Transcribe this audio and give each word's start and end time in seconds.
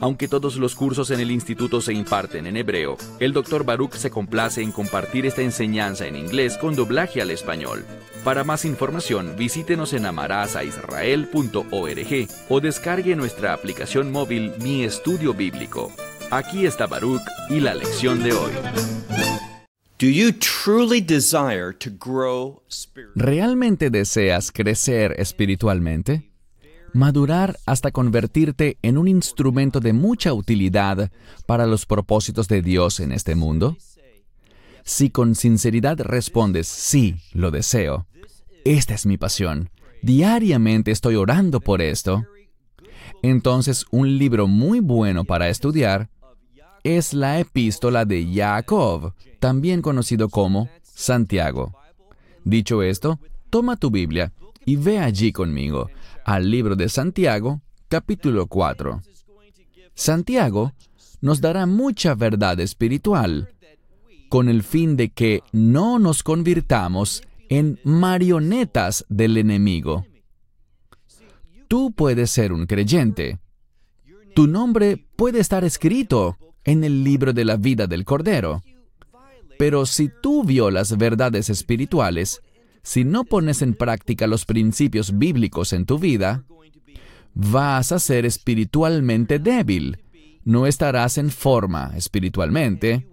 Aunque 0.00 0.28
todos 0.28 0.56
los 0.56 0.74
cursos 0.74 1.10
en 1.10 1.20
el 1.20 1.30
instituto 1.30 1.80
se 1.80 1.94
imparten 1.94 2.46
en 2.46 2.56
hebreo, 2.56 2.96
el 3.18 3.32
Dr. 3.32 3.64
Baruch 3.64 3.94
se 3.94 4.10
complace 4.10 4.62
en 4.62 4.72
compartir 4.72 5.24
esta 5.24 5.42
enseñanza 5.42 6.06
en 6.06 6.16
inglés 6.16 6.58
con 6.58 6.76
doblaje 6.76 7.22
al 7.22 7.30
español. 7.30 7.86
Para 8.22 8.44
más 8.44 8.66
información, 8.66 9.34
visítenos 9.38 9.94
en 9.94 10.04
amarazaisrael.org 10.04 12.28
o 12.48 12.60
descargue 12.60 13.16
nuestra 13.16 13.54
aplicación 13.54 14.12
móvil 14.12 14.52
Mi 14.60 14.84
Estudio 14.84 15.32
Bíblico. 15.32 15.90
Aquí 16.30 16.66
está 16.66 16.86
Baruch 16.86 17.22
y 17.48 17.60
la 17.60 17.74
lección 17.74 18.22
de 18.22 18.32
hoy. 18.32 18.52
¿Realmente 23.14 23.88
deseas 23.88 24.52
crecer 24.52 25.14
espiritualmente? 25.18 26.35
Madurar 26.96 27.58
hasta 27.66 27.90
convertirte 27.90 28.78
en 28.82 28.98
un 28.98 29.06
instrumento 29.06 29.80
de 29.80 29.92
mucha 29.92 30.32
utilidad 30.32 31.12
para 31.46 31.66
los 31.66 31.86
propósitos 31.86 32.48
de 32.48 32.62
Dios 32.62 33.00
en 33.00 33.12
este 33.12 33.34
mundo? 33.34 33.76
Si 34.82 35.10
con 35.10 35.34
sinceridad 35.34 36.00
respondes, 36.00 36.66
sí, 36.66 37.16
lo 37.32 37.50
deseo, 37.50 38.06
esta 38.64 38.94
es 38.94 39.04
mi 39.04 39.18
pasión, 39.18 39.70
diariamente 40.02 40.90
estoy 40.90 41.16
orando 41.16 41.60
por 41.60 41.82
esto, 41.82 42.24
entonces 43.22 43.84
un 43.90 44.18
libro 44.18 44.46
muy 44.46 44.80
bueno 44.80 45.24
para 45.24 45.48
estudiar 45.48 46.08
es 46.82 47.14
la 47.14 47.40
epístola 47.40 48.04
de 48.04 48.32
Jacob, 48.32 49.12
también 49.40 49.82
conocido 49.82 50.28
como 50.28 50.68
Santiago. 50.82 51.74
Dicho 52.44 52.82
esto, 52.82 53.18
toma 53.50 53.76
tu 53.76 53.90
Biblia 53.90 54.32
y 54.64 54.76
ve 54.76 55.00
allí 55.00 55.32
conmigo 55.32 55.90
al 56.26 56.50
libro 56.50 56.74
de 56.74 56.88
Santiago, 56.88 57.62
capítulo 57.86 58.48
4. 58.48 59.00
Santiago 59.94 60.72
nos 61.20 61.40
dará 61.40 61.66
mucha 61.66 62.16
verdad 62.16 62.58
espiritual, 62.58 63.54
con 64.28 64.48
el 64.48 64.64
fin 64.64 64.96
de 64.96 65.10
que 65.10 65.44
no 65.52 66.00
nos 66.00 66.24
convirtamos 66.24 67.22
en 67.48 67.78
marionetas 67.84 69.06
del 69.08 69.36
enemigo. 69.36 70.04
Tú 71.68 71.92
puedes 71.92 72.32
ser 72.32 72.52
un 72.52 72.66
creyente. 72.66 73.38
Tu 74.34 74.48
nombre 74.48 75.06
puede 75.14 75.38
estar 75.38 75.62
escrito 75.62 76.38
en 76.64 76.82
el 76.82 77.04
libro 77.04 77.34
de 77.34 77.44
la 77.44 77.56
vida 77.56 77.86
del 77.86 78.04
Cordero. 78.04 78.64
Pero 79.60 79.86
si 79.86 80.10
tú 80.20 80.42
violas 80.42 80.98
verdades 80.98 81.50
espirituales, 81.50 82.42
si 82.86 83.02
no 83.02 83.24
pones 83.24 83.62
en 83.62 83.74
práctica 83.74 84.28
los 84.28 84.44
principios 84.44 85.18
bíblicos 85.18 85.72
en 85.72 85.86
tu 85.86 85.98
vida, 85.98 86.44
vas 87.34 87.90
a 87.90 87.98
ser 87.98 88.24
espiritualmente 88.24 89.40
débil, 89.40 90.04
no 90.44 90.68
estarás 90.68 91.18
en 91.18 91.30
forma 91.30 91.94
espiritualmente 91.96 93.08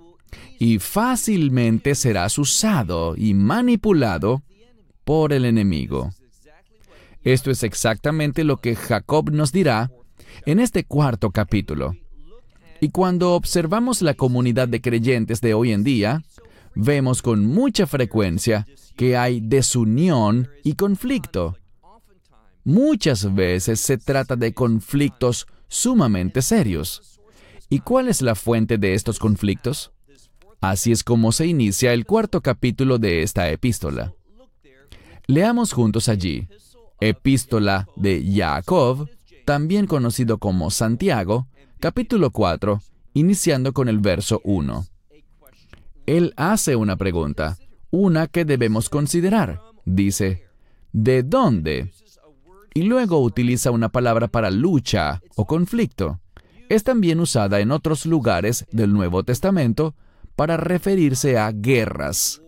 y 0.59 0.77
fácilmente 0.77 1.95
serás 1.95 2.37
usado 2.37 3.15
y 3.17 3.33
manipulado 3.33 4.43
por 5.05 5.33
el 5.33 5.43
enemigo. 5.43 6.11
Esto 7.23 7.49
es 7.49 7.63
exactamente 7.63 8.43
lo 8.43 8.57
que 8.57 8.75
Jacob 8.75 9.31
nos 9.31 9.51
dirá 9.51 9.89
en 10.45 10.59
este 10.59 10.83
cuarto 10.83 11.31
capítulo. 11.31 11.95
Y 12.79 12.89
cuando 12.89 13.33
observamos 13.33 14.03
la 14.03 14.13
comunidad 14.13 14.67
de 14.67 14.81
creyentes 14.81 15.41
de 15.41 15.55
hoy 15.55 15.71
en 15.71 15.83
día, 15.83 16.21
vemos 16.75 17.21
con 17.21 17.45
mucha 17.45 17.87
frecuencia 17.87 18.67
que 18.95 19.17
hay 19.17 19.41
desunión 19.41 20.49
y 20.63 20.73
conflicto. 20.73 21.57
Muchas 22.63 23.33
veces 23.33 23.79
se 23.79 23.97
trata 23.97 24.35
de 24.35 24.53
conflictos 24.53 25.47
sumamente 25.67 26.41
serios. 26.41 27.19
¿Y 27.69 27.79
cuál 27.79 28.07
es 28.07 28.21
la 28.21 28.35
fuente 28.35 28.77
de 28.77 28.93
estos 28.93 29.19
conflictos? 29.19 29.91
Así 30.61 30.91
es 30.91 31.03
como 31.03 31.31
se 31.31 31.47
inicia 31.47 31.91
el 31.91 32.05
cuarto 32.05 32.41
capítulo 32.41 32.99
de 32.99 33.23
esta 33.23 33.49
epístola. 33.49 34.13
Leamos 35.27 35.73
juntos 35.73 36.07
allí. 36.07 36.47
Epístola 37.01 37.87
de 37.97 38.23
Jacob, 38.33 39.09
también 39.45 39.87
conocido 39.87 40.37
como 40.37 40.71
Santiago, 40.71 41.47
capítulo 41.79 42.31
4, 42.31 42.81
iniciando 43.13 43.73
con 43.73 43.89
el 43.89 43.99
verso 43.99 44.39
1 44.45 44.87
él 46.05 46.33
hace 46.35 46.75
una 46.75 46.97
pregunta, 46.97 47.57
una 47.91 48.27
que 48.27 48.45
debemos 48.45 48.89
considerar. 48.89 49.61
Dice, 49.85 50.45
¿de 50.91 51.23
dónde? 51.23 51.91
Y 52.73 52.83
luego 52.83 53.19
utiliza 53.21 53.71
una 53.71 53.89
palabra 53.89 54.27
para 54.27 54.51
lucha 54.51 55.21
o 55.35 55.45
conflicto. 55.45 56.19
Es 56.69 56.83
también 56.83 57.19
usada 57.19 57.59
en 57.59 57.71
otros 57.71 58.05
lugares 58.05 58.65
del 58.71 58.91
Nuevo 58.93 59.23
Testamento 59.23 59.95
para 60.35 60.57
referirse 60.57 61.37
a 61.37 61.51
guerras. 61.51 62.41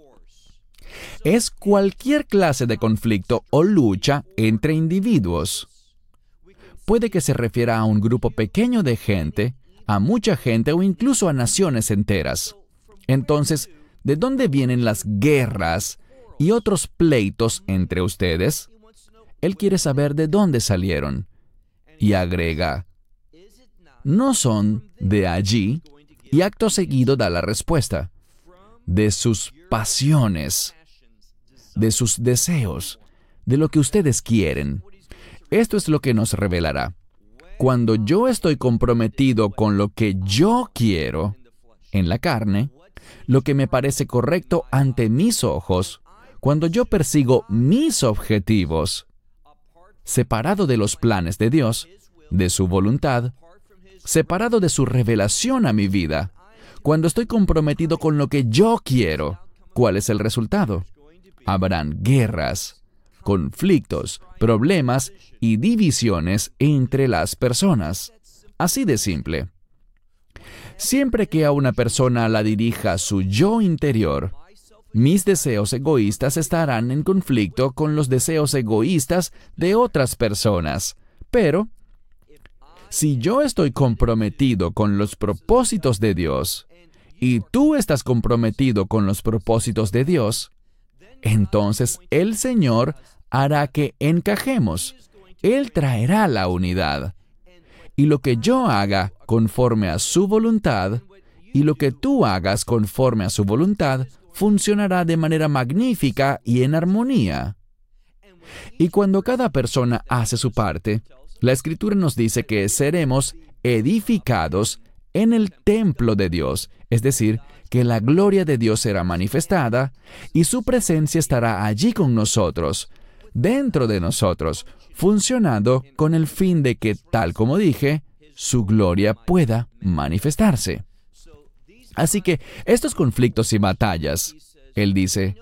Es 1.24 1.52
cualquier 1.52 2.26
clase 2.26 2.66
de 2.66 2.78
conflicto 2.78 3.44
o 3.50 3.64
lucha 3.64 4.24
entre 4.38 4.74
individuos. 4.74 5.68
Puede 6.86 7.10
que 7.10 7.22
se 7.22 7.34
refiera 7.34 7.78
a 7.78 7.86
un 7.86 8.00
grupo 8.00 8.32
pequeño 8.32 8.84
de 8.84 8.96
gente, 8.96 9.56
a 9.88 10.00
mucha 10.00 10.36
gente 10.38 10.72
o 10.72 10.84
incluso 10.84 11.30
a 11.30 11.34
naciones 11.34 11.92
enteras. 11.92 12.56
Entonces, 13.08 13.70
¿de 14.04 14.16
dónde 14.16 14.48
vienen 14.48 14.86
las 14.86 15.04
guerras 15.06 16.00
y 16.40 16.52
otros 16.52 16.88
pleitos 16.88 17.64
entre 17.68 18.02
ustedes? 18.02 18.70
Él 19.42 19.58
quiere 19.58 19.78
saber 19.78 20.16
de 20.16 20.28
dónde 20.28 20.60
salieron. 20.60 21.28
Y 21.98 22.14
agrega, 22.14 22.88
no 24.04 24.34
son 24.34 24.92
de 25.00 25.28
allí, 25.28 25.82
y 26.32 26.42
acto 26.42 26.70
seguido 26.70 27.16
da 27.16 27.30
la 27.30 27.42
respuesta, 27.42 28.12
de 28.86 29.12
sus 29.12 29.54
pasiones, 29.70 30.76
de 31.76 31.92
sus 31.92 32.22
deseos, 32.22 33.00
de 33.46 33.58
lo 33.58 33.70
que 33.70 33.80
ustedes 33.80 34.22
quieren. 34.22 34.84
Esto 35.50 35.78
es 35.78 35.88
lo 35.88 36.02
que 36.02 36.14
nos 36.14 36.34
revelará. 36.34 36.96
Cuando 37.58 37.96
yo 37.96 38.28
estoy 38.28 38.58
comprometido 38.58 39.50
con 39.50 39.78
lo 39.78 39.90
que 39.90 40.16
yo 40.20 40.70
quiero 40.74 41.36
en 41.92 42.10
la 42.10 42.20
carne, 42.20 42.70
lo 43.26 43.42
que 43.42 43.54
me 43.54 43.68
parece 43.68 44.08
correcto 44.08 44.66
ante 44.72 45.10
mis 45.10 45.44
ojos, 45.44 46.02
cuando 46.40 46.68
yo 46.68 46.86
persigo 46.86 47.46
mis 47.50 48.04
objetivos, 48.04 49.08
separado 50.04 50.68
de 50.68 50.78
los 50.78 50.96
planes 50.96 51.38
de 51.38 51.50
Dios, 51.50 51.88
de 52.30 52.50
su 52.50 52.68
voluntad, 52.68 53.34
separado 54.04 54.60
de 54.60 54.70
su 54.70 54.86
revelación 54.86 55.66
a 55.66 55.74
mi 55.74 55.88
vida, 55.88 56.32
cuando 56.82 57.08
estoy 57.08 57.26
comprometido 57.26 57.98
con 57.98 58.18
lo 58.18 58.28
que 58.28 58.46
yo 58.48 58.80
quiero, 58.84 59.40
¿cuál 59.74 59.98
es 59.98 60.10
el 60.10 60.20
resultado? 60.20 60.86
Habrán 61.48 62.04
guerras, 62.04 62.84
conflictos, 63.22 64.22
problemas 64.40 65.12
y 65.40 65.58
divisiones 65.58 66.52
entre 66.60 67.08
las 67.08 67.36
personas. 67.36 68.14
Así 68.60 68.86
de 68.86 69.00
simple. 69.00 69.50
Siempre 70.78 71.28
que 71.28 71.46
a 71.46 71.52
una 71.52 71.74
persona 71.74 72.28
la 72.30 72.44
dirija 72.44 72.98
su 72.98 73.22
yo 73.22 73.62
interior, 73.62 74.34
mis 74.94 75.26
deseos 75.26 75.74
egoístas 75.74 76.38
estarán 76.38 76.92
en 76.92 77.04
conflicto 77.04 77.74
con 77.74 77.96
los 77.96 78.08
deseos 78.08 78.54
egoístas 78.54 79.34
de 79.56 79.76
otras 79.76 80.16
personas. 80.16 80.96
Pero, 81.32 81.68
si 82.90 83.18
yo 83.18 83.42
estoy 83.42 83.72
comprometido 83.72 84.72
con 84.72 84.98
los 84.98 85.16
propósitos 85.16 86.00
de 86.00 86.14
Dios, 86.14 86.68
y 87.20 87.42
tú 87.52 87.76
estás 87.76 88.04
comprometido 88.04 88.88
con 88.88 89.06
los 89.06 89.22
propósitos 89.22 89.92
de 89.92 90.06
Dios, 90.06 90.52
entonces 91.22 92.00
el 92.10 92.38
Señor 92.38 92.96
hará 93.30 93.68
que 93.68 93.96
encajemos. 94.00 94.96
Él 95.42 95.72
traerá 95.72 96.28
la 96.28 96.48
unidad 96.48 97.16
y 97.96 98.06
lo 98.06 98.20
que 98.20 98.38
yo 98.38 98.66
haga 98.68 99.14
conforme 99.26 99.90
a 99.90 100.00
su 100.00 100.28
voluntad, 100.28 101.02
y 101.54 101.64
lo 101.64 101.76
que 101.76 101.92
tú 101.92 102.26
hagas 102.26 102.66
conforme 102.66 103.24
a 103.24 103.30
su 103.30 103.46
voluntad, 103.46 104.08
funcionará 104.34 105.06
de 105.06 105.16
manera 105.16 105.48
magnífica 105.48 106.42
y 106.44 106.64
en 106.64 106.76
armonía. 106.76 107.56
Y 108.78 108.90
cuando 108.90 109.22
cada 109.22 109.50
persona 109.50 110.04
hace 110.10 110.36
su 110.36 110.52
parte, 110.52 111.02
la 111.40 111.54
escritura 111.54 111.96
nos 111.96 112.16
dice 112.16 112.46
que 112.46 112.68
seremos 112.68 113.36
edificados 113.64 114.82
en 115.14 115.32
el 115.32 115.52
templo 115.52 116.16
de 116.16 116.30
Dios, 116.30 116.70
es 116.90 117.02
decir, 117.02 117.40
que 117.70 117.84
la 117.84 118.00
gloria 118.00 118.46
de 118.46 118.58
Dios 118.58 118.82
será 118.82 119.04
manifestada 119.04 119.94
y 120.34 120.44
su 120.44 120.64
presencia 120.64 121.20
estará 121.20 121.66
allí 121.66 121.94
con 121.94 122.14
nosotros, 122.14 122.90
dentro 123.34 123.88
de 123.88 124.00
nosotros, 124.00 124.66
funcionando 124.96 125.84
con 125.96 126.16
el 126.16 126.26
fin 126.26 126.64
de 126.64 126.78
que, 126.78 126.96
tal 126.96 127.34
como 127.34 127.58
dije, 127.58 128.02
su 128.34 128.66
gloria 128.66 129.14
pueda 129.14 129.70
manifestarse. 129.82 130.84
Así 131.96 132.22
que 132.22 132.40
estos 132.66 132.96
conflictos 132.96 133.54
y 133.54 133.58
batallas, 133.58 134.36
él 134.74 134.94
dice, 134.94 135.36